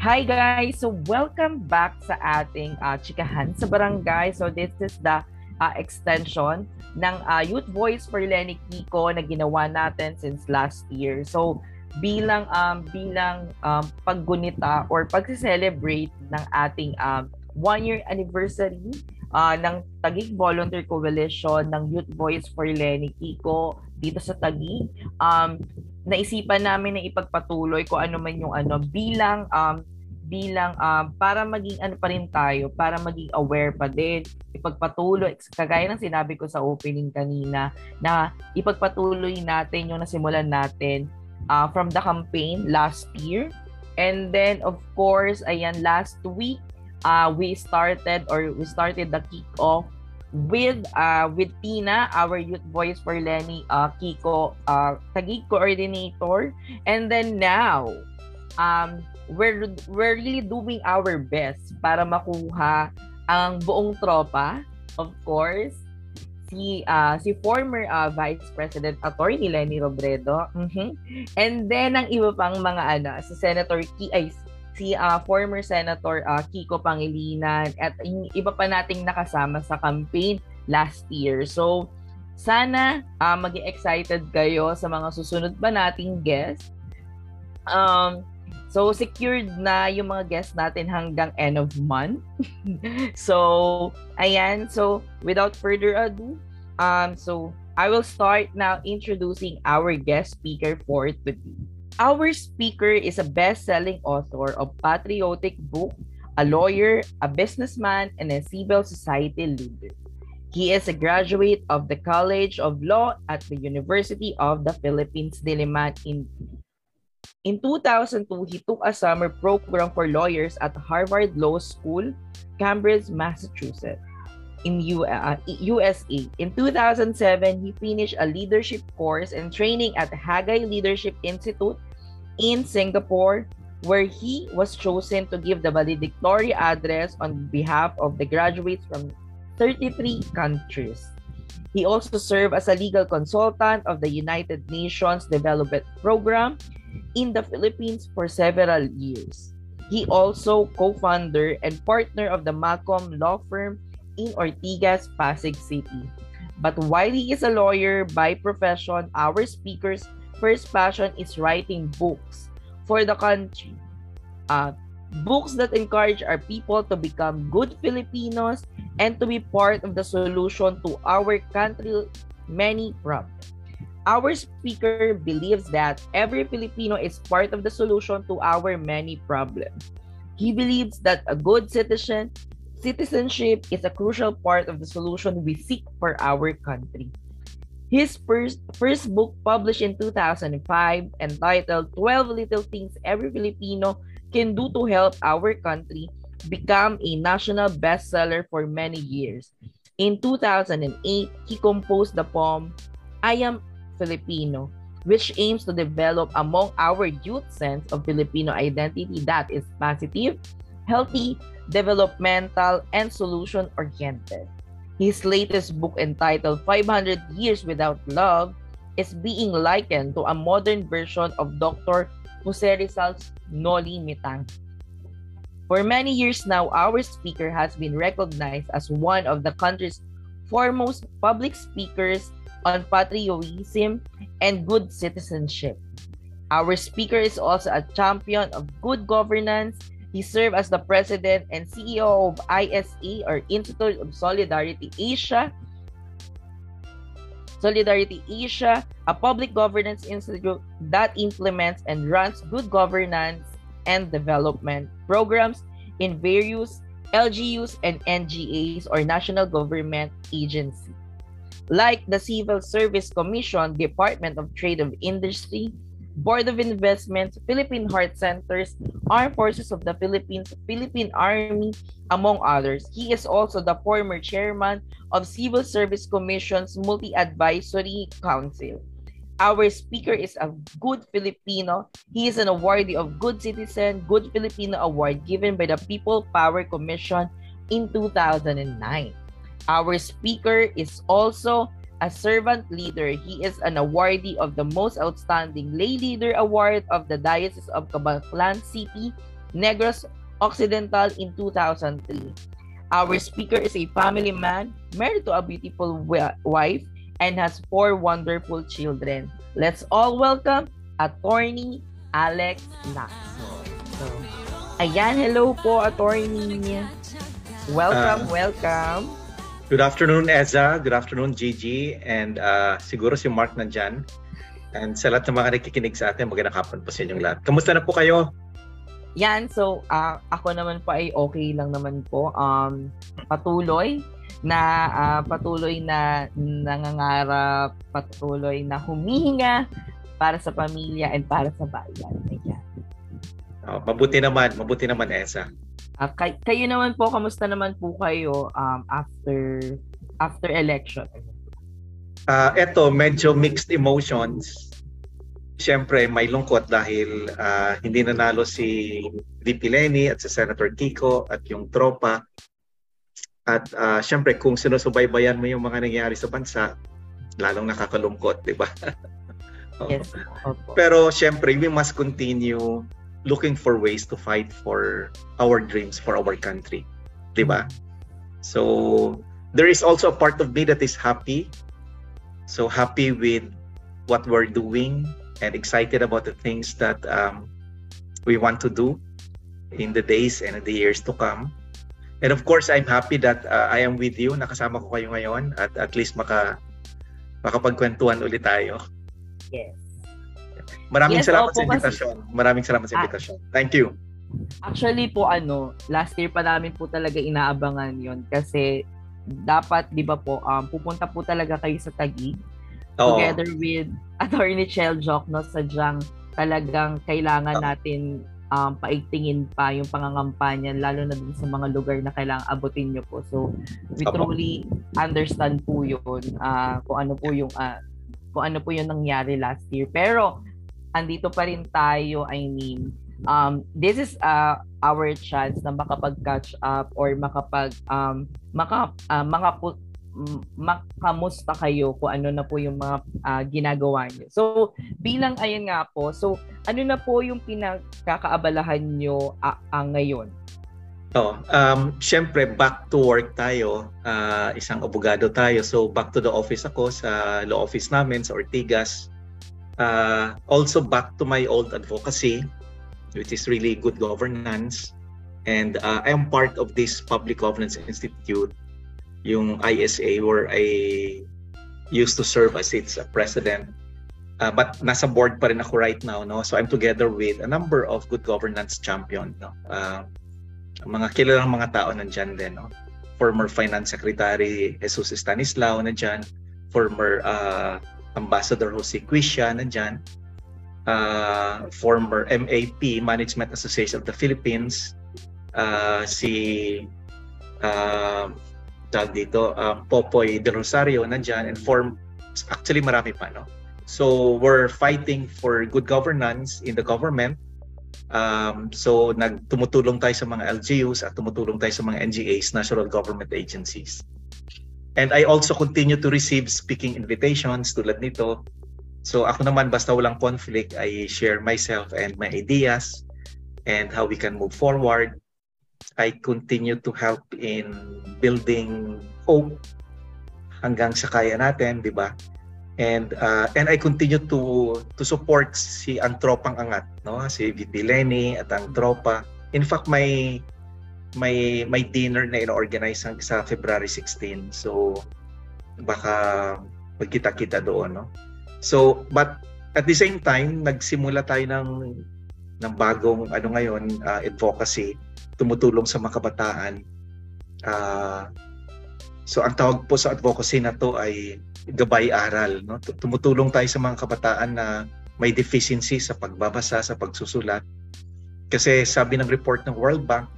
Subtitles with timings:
[0.00, 0.80] Hi guys!
[0.80, 4.32] So welcome back sa ating uh, Chikahan sa Barangay.
[4.32, 5.20] So this is the
[5.60, 6.64] uh, extension
[6.96, 11.20] ng uh, Youth Voice for Lenny Kiko na ginawa natin since last year.
[11.20, 11.60] So
[12.00, 18.96] bilang um, bilang um, paggunita or pag-celebrate ng ating um, one year anniversary
[19.36, 24.88] uh, ng Tagig Volunteer Coalition ng Youth Voice for Lenny Kiko dito sa Tagig.
[25.20, 25.60] Um,
[26.08, 29.84] naisipan namin na ipagpatuloy ko ano man yung ano bilang um,
[30.30, 34.22] bilang um, para maging ano pa rin tayo, para maging aware pa din,
[34.54, 41.10] ipagpatuloy, kagaya ng sinabi ko sa opening kanina, na ipagpatuloy natin yung nasimulan natin
[41.50, 43.50] uh, from the campaign last year.
[43.98, 46.62] And then, of course, ayan, last week,
[47.02, 49.84] uh, we started or we started the kick-off
[50.32, 56.54] with uh, with Tina, our Youth Voice for Lenny uh, Kiko uh, Tagig Coordinator.
[56.86, 57.90] And then now,
[58.58, 62.90] um, we're, we're really doing our best para makuha
[63.30, 64.66] ang buong tropa,
[64.98, 65.74] of course,
[66.50, 70.50] si uh, si former uh, Vice President Attorney Lenny Robredo.
[70.54, 70.90] Mm-hmm.
[71.38, 74.34] And then ang iba pang mga ano, si Senator Ki ay
[74.80, 80.40] si uh, former Senator uh, Kiko Pangilinan at yung iba pa nating nakasama sa campaign
[80.64, 81.44] last year.
[81.44, 81.92] So
[82.40, 86.72] sana uh, maging excited kayo sa mga susunod pa nating guests.
[87.68, 88.24] Um,
[88.70, 92.22] So, secured na yung mga guests natin hanggang end of month.
[93.18, 94.70] so, ayan.
[94.70, 96.38] So, without further ado,
[96.78, 101.42] um, so, I will start now introducing our guest speaker for today.
[102.00, 105.92] Our speaker is a best-selling author of patriotic book,
[106.40, 109.92] a lawyer, a businessman, and a civil society leader.
[110.48, 115.44] He is a graduate of the College of Law at the University of the Philippines,
[115.44, 116.24] Diliman in
[117.44, 122.16] In 2002, he took a summer program for lawyers at Harvard Law School,
[122.56, 124.00] Cambridge, Massachusetts,
[124.64, 126.28] in U- uh, USA.
[126.40, 127.12] In 2007,
[127.60, 131.76] he finished a leadership course and training at Haggai Leadership Institute
[132.38, 133.46] in Singapore,
[133.82, 139.10] where he was chosen to give the valedictory address on behalf of the graduates from
[139.56, 141.08] 33 countries.
[141.72, 146.58] He also served as a legal consultant of the United Nations Development Program
[147.14, 149.54] in the Philippines for several years.
[149.90, 153.78] He also co-founder and partner of the Malcolm Law Firm
[154.18, 156.10] in Ortigas, Pasig City.
[156.58, 160.06] But while he is a lawyer by profession, our speaker's
[160.40, 162.48] first passion is writing books
[162.88, 163.76] for the country.
[164.48, 164.72] Uh,
[165.22, 168.64] books that encourage our people to become good Filipinos
[168.98, 172.08] and to be part of the solution to our country's
[172.48, 173.52] many problems.
[174.06, 179.92] Our speaker believes that every Filipino is part of the solution to our many problems.
[180.40, 182.32] He believes that a good citizen
[182.80, 187.12] citizenship is a crucial part of the solution we seek for our country.
[187.90, 190.54] His first, first book published in 2005
[191.18, 193.98] entitled 12 Little Things Every Filipino
[194.30, 196.06] Can Do to Help Our Country
[196.46, 199.50] became a national bestseller for many years.
[199.98, 201.02] In 2008,
[201.50, 202.72] he composed the poem
[203.26, 203.60] I Am
[203.98, 204.70] Filipino,
[205.02, 210.38] which aims to develop among our youth sense of Filipino identity that is positive,
[210.86, 211.36] healthy,
[211.68, 214.46] developmental, and solution-oriented.
[215.00, 218.52] His latest book entitled 500 Years Without Love
[219.00, 222.12] is being likened to a modern version of Dr.
[222.44, 224.44] Jose Rizal's Noli Mitang.
[225.72, 230.04] For many years now, our speaker has been recognized as one of the country's
[230.52, 232.28] foremost public speakers
[232.68, 234.04] on patriotism
[234.44, 235.80] and good citizenship.
[236.52, 239.80] Our speaker is also a champion of good governance.
[240.12, 245.52] He served as the president and CEO of ISE or Institute of Solidarity Asia.
[247.60, 250.60] Solidarity Asia, a public governance institute
[250.90, 253.44] that implements and runs good governance
[253.86, 255.62] and development programs
[256.00, 256.80] in various
[257.12, 260.94] LGUs and NGAs or national government agencies
[261.70, 265.72] like the Civil Service Commission, Department of Trade of Industry,
[266.16, 268.76] Board of Investments, Philippine Heart Centers,
[269.08, 271.72] Armed Forces of the Philippines, Philippine Army,
[272.10, 272.88] among others.
[272.92, 278.82] He is also the former chairman of Civil Service Commission's Multi-Advisory Council.
[279.40, 280.52] Our speaker is a
[280.84, 281.88] good Filipino.
[282.12, 286.62] He is an awardee of Good Citizen, Good Filipino Award given by the People Power
[286.62, 287.24] Commission
[287.72, 288.52] in 2009.
[289.64, 293.08] Our speaker is also a servant leader.
[293.12, 297.88] He is an awardee of the Most Outstanding Lay Leader Award of the Diocese of
[297.88, 299.12] Cabaclan City
[299.54, 300.04] Negros
[300.40, 302.00] Occidental in 2003.
[302.90, 305.94] Our speaker is a family man, married to a beautiful
[306.42, 306.82] wife,
[307.20, 309.30] and has four wonderful children.
[309.54, 311.84] Let's all welcome Attorney
[312.16, 312.66] Alex
[312.96, 313.46] Lacso.
[314.00, 314.06] So,
[314.80, 316.82] ayan, hello po, Attorney.
[317.70, 319.19] Welcome, uh, welcome.
[319.70, 320.82] Good afternoon, Eza.
[320.82, 321.94] Good afternoon, Gigi.
[322.02, 324.02] And uh, siguro si Mark nandyan.
[324.74, 327.38] And sa lahat ng mga nakikinig sa atin, magandang hapon po sa inyong lahat.
[327.46, 328.34] Kamusta na po kayo?
[329.14, 332.34] Yan, so uh, ako naman po ay okay lang naman po.
[332.34, 332.90] Um,
[333.30, 334.02] patuloy
[334.42, 339.70] na uh, patuloy na nangangarap, patuloy na humihinga
[340.18, 342.18] para sa pamilya and para sa bayan.
[342.26, 342.62] Ayan.
[343.70, 345.46] Oh, mabuti naman, mabuti naman, Esa.
[346.00, 349.60] Uh, kay, kayo naman po, kamusta naman po kayo um, after
[350.16, 351.04] after election?
[352.24, 354.72] Uh, eto, medyo mixed emotions.
[355.60, 358.96] Siyempre, may lungkot dahil uh, hindi nanalo si
[359.44, 362.24] VP Lenny at si Senator Kiko at yung tropa.
[363.44, 366.80] At uh, siyempre, kung sinusubaybayan mo yung mga nangyayari sa bansa,
[367.36, 368.72] lalong nakakalungkot, di ba?
[369.92, 370.16] yes.
[370.72, 372.80] Pero siyempre, we must continue
[373.24, 376.86] looking for ways to fight for our dreams for our country.
[377.34, 377.68] Diba?
[378.40, 379.20] So
[379.52, 381.50] there is also a part of me that is happy.
[382.46, 383.44] So happy with
[384.06, 385.06] what we're doing
[385.40, 387.48] and excited about the things that um,
[388.24, 389.00] we want to do
[389.72, 391.52] in the days and the years to come.
[392.22, 394.36] And of course, I'm happy that uh, I am with you.
[394.36, 396.60] Nakasama ko kayo ngayon at at least maka
[397.40, 398.76] makapagkwentuhan ulit tayo.
[399.48, 399.89] Yes.
[400.90, 402.14] Maraming yes, salamat sa invitasyon.
[402.18, 403.36] Kasi, Maraming salamat sa ah, invitasyon.
[403.54, 403.94] Thank you.
[404.62, 408.86] Actually po ano, last year pa namin po talaga inaabangan 'yon kasi
[409.46, 412.38] dapat 'di ba po um, pupunta po talaga kayo sa Taguig
[412.98, 413.14] Oo.
[413.14, 413.90] together with
[414.22, 416.02] Attorney Chel no sadyang
[416.38, 422.12] talagang kailangan natin um, paigtingin pa yung pangangampanya lalo na dun sa mga lugar na
[422.14, 423.22] kailangan abutin nyo po.
[423.30, 423.54] So,
[423.94, 424.14] we Opo.
[424.14, 424.66] truly
[424.98, 427.78] understand po yun uh, kung ano po yung uh,
[428.30, 429.86] kung ano po yung nangyari last year.
[429.90, 430.42] Pero,
[430.96, 432.94] andito pa rin tayo, I mean,
[433.28, 439.78] um, this is uh, our chance na makapag-catch up or makapag um, maka, uh, makapu-
[440.58, 444.26] makamusta kayo kung ano na po yung mga uh, ginagawa niyo.
[444.28, 444.42] So,
[444.98, 446.34] bilang ayan nga po, so
[446.66, 450.28] ano na po yung pinagkakaabalahan nyo uh, uh, ngayon?
[451.10, 453.90] Oh, um, syempre back to work tayo.
[454.06, 455.58] Uh, isang abogado tayo.
[455.66, 459.10] So back to the office ako sa law office namin sa Ortigas
[459.80, 462.44] uh, also back to my old advocacy,
[463.16, 464.92] which is really good governance.
[465.48, 468.52] And uh, I am part of this Public Governance Institute,
[469.24, 471.24] yung ISA, where I
[471.90, 473.72] used to serve as its president.
[474.38, 476.40] Uh, but nasa board pa rin ako right now, no?
[476.44, 479.52] So I'm together with a number of good governance champion, no?
[479.68, 480.04] Uh,
[480.84, 482.72] mga kilalang mga tao nandiyan din, no?
[483.20, 486.24] Former Finance Secretary Jesus Stanislao nandiyan,
[486.72, 487.84] former uh,
[488.16, 490.00] Ambassador Jose Quisha nandyan,
[490.86, 494.94] uh, former MAP, Management Association of the Philippines,
[495.54, 496.86] uh, si
[497.62, 498.30] uh,
[498.90, 501.98] tawag dito, um, Popoy de Rosario nandyan, and form,
[502.50, 503.46] actually marami pa, no?
[503.90, 507.34] So, we're fighting for good governance in the government.
[508.14, 513.34] Um, so, nagtumutulong tayo sa mga LGUs at tumutulong tayo sa mga NGAs, National Government
[513.34, 514.02] Agencies.
[514.98, 518.42] And I also continue to receive speaking invitations tulad nito.
[519.06, 523.06] So ako naman basta walang conflict, I share myself and my ideas
[523.64, 525.16] and how we can move forward.
[525.96, 527.72] I continue to help in
[528.20, 529.56] building hope
[530.60, 532.12] hanggang sa kaya natin, di ba?
[532.80, 534.40] And uh, and I continue to
[534.96, 537.20] to support si ang tropang angat, no?
[537.28, 539.24] Si VP Lenny at ang tropa.
[539.52, 540.38] In fact, my
[541.18, 544.54] may may dinner na ino-organize sa February 16.
[544.54, 545.00] So
[545.82, 546.14] baka
[547.00, 548.06] magkita-kita doon, no?
[548.60, 549.40] So, but
[549.72, 551.68] at the same time, nagsimula tayo ng
[552.60, 554.94] ng bagong ano ngayon, uh, advocacy,
[555.40, 556.84] tumutulong sa mga kabataan.
[557.64, 558.28] Uh,
[559.24, 561.40] so ang tawag po sa advocacy na to ay
[561.72, 562.76] gabay aral, no?
[563.00, 564.66] Tumutulong tayo sa mga kabataan na
[565.16, 567.64] may deficiency sa pagbabasa, sa pagsusulat.
[568.52, 570.28] Kasi sabi ng report ng World Bank,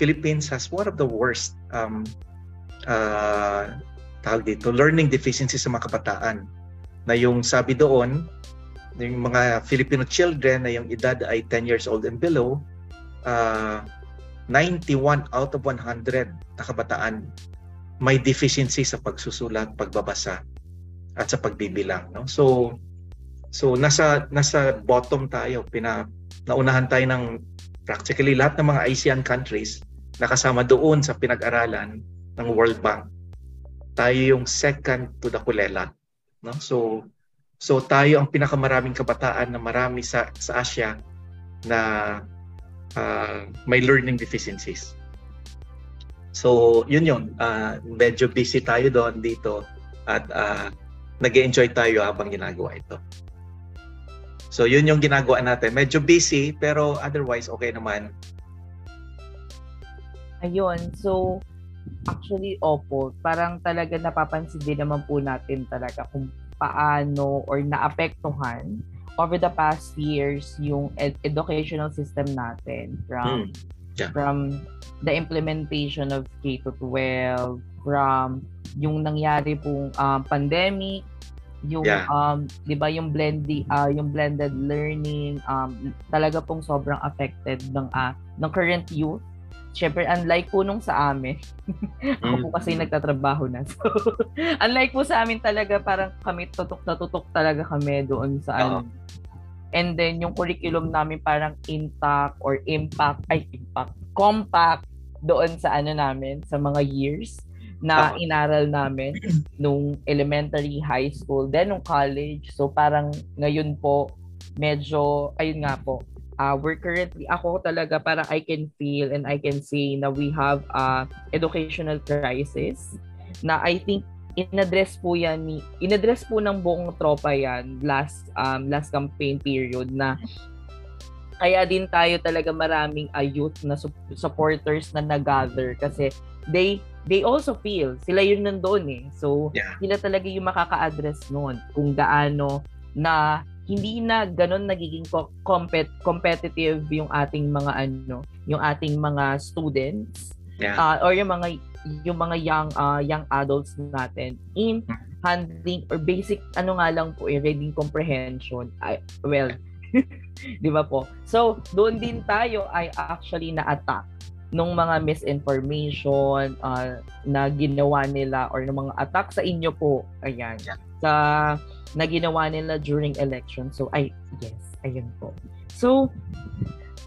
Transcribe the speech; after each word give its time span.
Philippines 0.00 0.48
has 0.48 0.72
one 0.72 0.88
of 0.88 0.96
the 0.96 1.04
worst 1.04 1.60
um, 1.76 2.08
uh, 2.88 3.68
tawag 4.24 4.48
dito, 4.48 4.72
learning 4.72 5.12
deficiency 5.12 5.60
sa 5.60 5.68
mga 5.68 5.92
kabataan. 5.92 6.48
Na 7.04 7.12
yung 7.12 7.44
sabi 7.44 7.76
doon, 7.76 8.24
yung 8.96 9.20
mga 9.20 9.60
Filipino 9.68 10.04
children 10.08 10.64
na 10.64 10.72
yung 10.72 10.88
edad 10.88 11.20
ay 11.28 11.44
10 11.52 11.68
years 11.68 11.84
old 11.84 12.08
and 12.08 12.16
below, 12.16 12.56
uh, 13.28 13.84
91 14.48 15.28
out 15.36 15.52
of 15.52 15.60
100 15.68 15.76
na 16.32 16.64
kabataan 16.64 17.28
may 18.00 18.16
deficiency 18.16 18.80
sa 18.80 18.96
pagsusulat, 18.96 19.76
pagbabasa 19.76 20.40
at 21.20 21.28
sa 21.28 21.36
pagbibilang, 21.36 22.08
no? 22.16 22.24
So 22.24 22.74
so 23.52 23.76
nasa 23.76 24.24
nasa 24.32 24.80
bottom 24.80 25.28
tayo, 25.28 25.68
pina 25.68 26.08
naunahan 26.48 26.88
tayo 26.88 27.04
ng 27.04 27.24
practically 27.84 28.32
lahat 28.32 28.56
ng 28.56 28.72
mga 28.72 28.82
ASEAN 28.88 29.20
countries 29.20 29.84
nakasama 30.20 30.62
doon 30.62 31.00
sa 31.00 31.16
pinag-aralan 31.16 32.04
ng 32.36 32.46
World 32.52 32.78
Bank. 32.84 33.08
Tayo 33.96 34.36
yung 34.36 34.44
second 34.44 35.16
to 35.18 35.32
the 35.32 35.40
kulela. 35.40 35.90
No? 36.44 36.52
So, 36.60 37.08
so 37.56 37.80
tayo 37.80 38.20
ang 38.20 38.28
pinakamaraming 38.28 38.92
kabataan 38.92 39.56
na 39.56 39.60
marami 39.60 40.04
sa, 40.04 40.28
sa 40.36 40.60
Asia 40.60 41.00
na 41.64 41.80
uh, 42.94 43.48
may 43.64 43.80
learning 43.80 44.20
deficiencies. 44.20 44.92
So, 46.30 46.82
yun 46.86 47.08
yun. 47.08 47.22
Uh, 47.40 47.82
medyo 47.82 48.30
busy 48.30 48.62
tayo 48.62 48.86
doon 48.92 49.18
dito 49.18 49.66
at 50.06 50.24
uh, 50.30 50.70
nag-enjoy 51.18 51.74
tayo 51.74 52.06
habang 52.06 52.30
ginagawa 52.30 52.78
ito. 52.78 52.96
So, 54.50 54.66
yun 54.66 54.86
yung 54.86 55.02
ginagawa 55.02 55.42
natin. 55.42 55.74
Medyo 55.74 56.02
busy, 56.02 56.54
pero 56.54 56.98
otherwise, 56.98 57.46
okay 57.50 57.70
naman. 57.70 58.10
Ayun. 60.40 60.80
So, 60.96 61.40
actually, 62.08 62.56
opo. 62.60 63.12
Parang 63.20 63.60
talaga 63.60 63.96
napapansin 64.00 64.60
din 64.64 64.80
naman 64.80 65.04
po 65.04 65.20
natin 65.20 65.68
talaga 65.68 66.08
kung 66.12 66.32
paano 66.60 67.44
or 67.48 67.64
naapektuhan 67.64 68.80
over 69.16 69.36
the 69.40 69.52
past 69.52 69.96
years 69.96 70.56
yung 70.60 70.92
ed- 71.00 71.16
educational 71.24 71.88
system 71.92 72.28
natin 72.32 73.00
from 73.08 73.48
mm. 73.48 73.48
yeah. 73.96 74.12
from 74.12 74.60
the 75.04 75.12
implementation 75.12 76.12
of 76.12 76.28
K 76.44 76.60
to 76.64 76.72
12 76.80 77.60
from 77.84 78.44
yung 78.76 79.00
nangyari 79.04 79.56
pong 79.56 79.92
um, 79.96 80.20
pandemic 80.24 81.04
yung 81.68 81.84
yeah. 81.84 82.08
um 82.08 82.48
'di 82.64 82.72
ba 82.72 82.88
yung 82.88 83.12
blended 83.12 83.68
uh, 83.68 83.88
yung 83.92 84.08
blended 84.08 84.52
learning 84.56 85.36
um 85.44 85.92
talaga 86.08 86.40
pong 86.40 86.64
sobrang 86.64 86.96
affected 87.04 87.60
ng 87.76 87.88
uh, 87.92 88.16
ng 88.40 88.48
current 88.48 88.88
youth 88.88 89.20
Siyempre, 89.70 90.02
unlike 90.02 90.50
po 90.50 90.66
nung 90.66 90.82
sa 90.82 91.14
amin, 91.14 91.38
ako 92.22 92.34
po 92.42 92.48
kasi 92.58 92.74
mm. 92.74 92.78
nagtatrabaho 92.86 93.46
na. 93.46 93.62
So, 93.70 93.78
unlike 94.58 94.90
po 94.90 95.06
sa 95.06 95.22
amin 95.22 95.38
talaga, 95.38 95.78
parang 95.78 96.10
kami 96.26 96.50
tutok 96.50 96.82
na 96.82 96.98
tutok 96.98 97.26
talaga 97.30 97.62
kami 97.62 98.02
doon 98.06 98.42
sa 98.42 98.58
ano. 98.58 98.76
And 99.70 99.94
then, 99.94 100.18
yung 100.18 100.34
curriculum 100.34 100.90
namin 100.90 101.22
parang 101.22 101.54
intact 101.70 102.34
or 102.42 102.58
impact, 102.66 103.22
ay, 103.30 103.46
impact, 103.54 103.94
compact 104.18 104.90
doon 105.22 105.54
sa 105.62 105.78
ano 105.78 105.94
namin, 105.94 106.42
sa 106.50 106.58
mga 106.58 106.82
years 106.82 107.38
na 107.80 108.12
inaral 108.18 108.68
namin 108.68 109.16
nung 109.62 109.96
elementary, 110.04 110.82
high 110.82 111.08
school, 111.14 111.46
then 111.46 111.70
nung 111.70 111.84
college. 111.86 112.50
So, 112.50 112.66
parang 112.68 113.14
ngayon 113.38 113.78
po, 113.78 114.10
medyo, 114.58 115.32
ayun 115.38 115.62
nga 115.62 115.78
po, 115.78 116.02
uh, 116.40 116.56
we're 116.56 116.80
currently, 116.80 117.28
ako 117.28 117.60
talaga 117.60 118.00
parang 118.00 118.24
I 118.32 118.40
can 118.40 118.72
feel 118.80 119.12
and 119.12 119.28
I 119.28 119.36
can 119.36 119.60
say 119.60 120.00
na 120.00 120.08
we 120.08 120.32
have 120.32 120.64
a 120.72 121.04
educational 121.36 122.00
crisis 122.00 122.96
na 123.44 123.60
I 123.60 123.76
think 123.76 124.08
inaddress 124.40 124.96
po 124.96 125.18
yan 125.18 125.44
ni 125.44 125.60
inaddress 125.84 126.24
po 126.24 126.40
ng 126.40 126.64
buong 126.64 126.96
tropa 126.96 127.36
yan 127.36 127.82
last 127.84 128.32
um 128.38 128.72
last 128.72 128.88
campaign 128.94 129.36
period 129.42 129.92
na 129.92 130.16
kaya 131.36 131.66
din 131.66 131.90
tayo 131.90 132.16
talaga 132.22 132.54
maraming 132.54 133.10
uh, 133.12 133.24
youth 133.24 133.60
na 133.66 133.74
su- 133.74 133.92
supporters 134.12 134.92
na 134.94 135.02
nag-gather 135.02 135.74
kasi 135.76 136.14
they 136.46 136.78
they 137.08 137.24
also 137.26 137.56
feel 137.58 137.96
sila 138.06 138.22
yun 138.22 138.44
nandoon 138.46 138.84
eh 138.86 139.04
so 139.12 139.50
yeah. 139.50 139.74
sila 139.82 139.98
talaga 139.98 140.30
yung 140.30 140.46
makaka-address 140.46 141.26
noon 141.32 141.58
kung 141.74 141.96
gaano 141.96 142.62
na 142.94 143.42
hindi 143.68 144.00
na 144.02 144.26
ganun 144.26 144.66
nagiging 144.66 145.06
compet 145.46 145.86
competitive 146.02 146.84
yung 146.90 147.08
ating 147.12 147.52
mga 147.52 147.72
ano, 147.76 148.24
yung 148.48 148.60
ating 148.60 148.98
mga 148.98 149.38
students 149.38 150.34
yeah. 150.58 150.76
uh, 150.76 150.96
or 151.04 151.14
yung 151.14 151.30
mga 151.30 151.56
yung 152.04 152.18
mga 152.20 152.36
young 152.40 152.68
uh, 152.76 153.00
young 153.00 153.24
adults 153.32 153.76
natin 153.78 154.36
in 154.52 154.84
handling 155.24 155.84
or 155.92 156.00
basic 156.00 156.40
ano 156.56 156.76
nga 156.80 156.88
lang 156.92 157.12
po 157.16 157.28
eh, 157.28 157.40
reading 157.40 157.72
comprehension. 157.76 158.72
I, 158.80 159.00
well, 159.24 159.52
'di 160.60 160.70
ba 160.72 160.84
po? 160.84 161.04
So, 161.28 161.60
doon 161.76 162.00
din 162.00 162.24
tayo 162.24 162.68
ay 162.72 162.88
actually 162.96 163.52
na-attack 163.52 164.08
nung 164.50 164.74
mga 164.74 165.06
misinformation 165.06 166.58
uh, 166.58 166.98
na 167.22 167.46
ginawa 167.54 168.02
nila 168.10 168.50
or 168.50 168.66
ng 168.66 168.74
mga 168.74 168.94
attack 168.98 169.30
sa 169.30 169.46
inyo 169.46 169.70
po. 169.70 170.02
Ayan. 170.26 170.58
Sa 170.98 171.12
na 171.94 172.06
ginawa 172.06 172.50
nila 172.50 172.78
during 172.78 173.16
election. 173.18 173.70
So, 173.74 173.90
ay, 173.90 174.14
yes, 174.38 174.56
ayun 174.86 175.10
po. 175.18 175.34
So, 175.74 176.10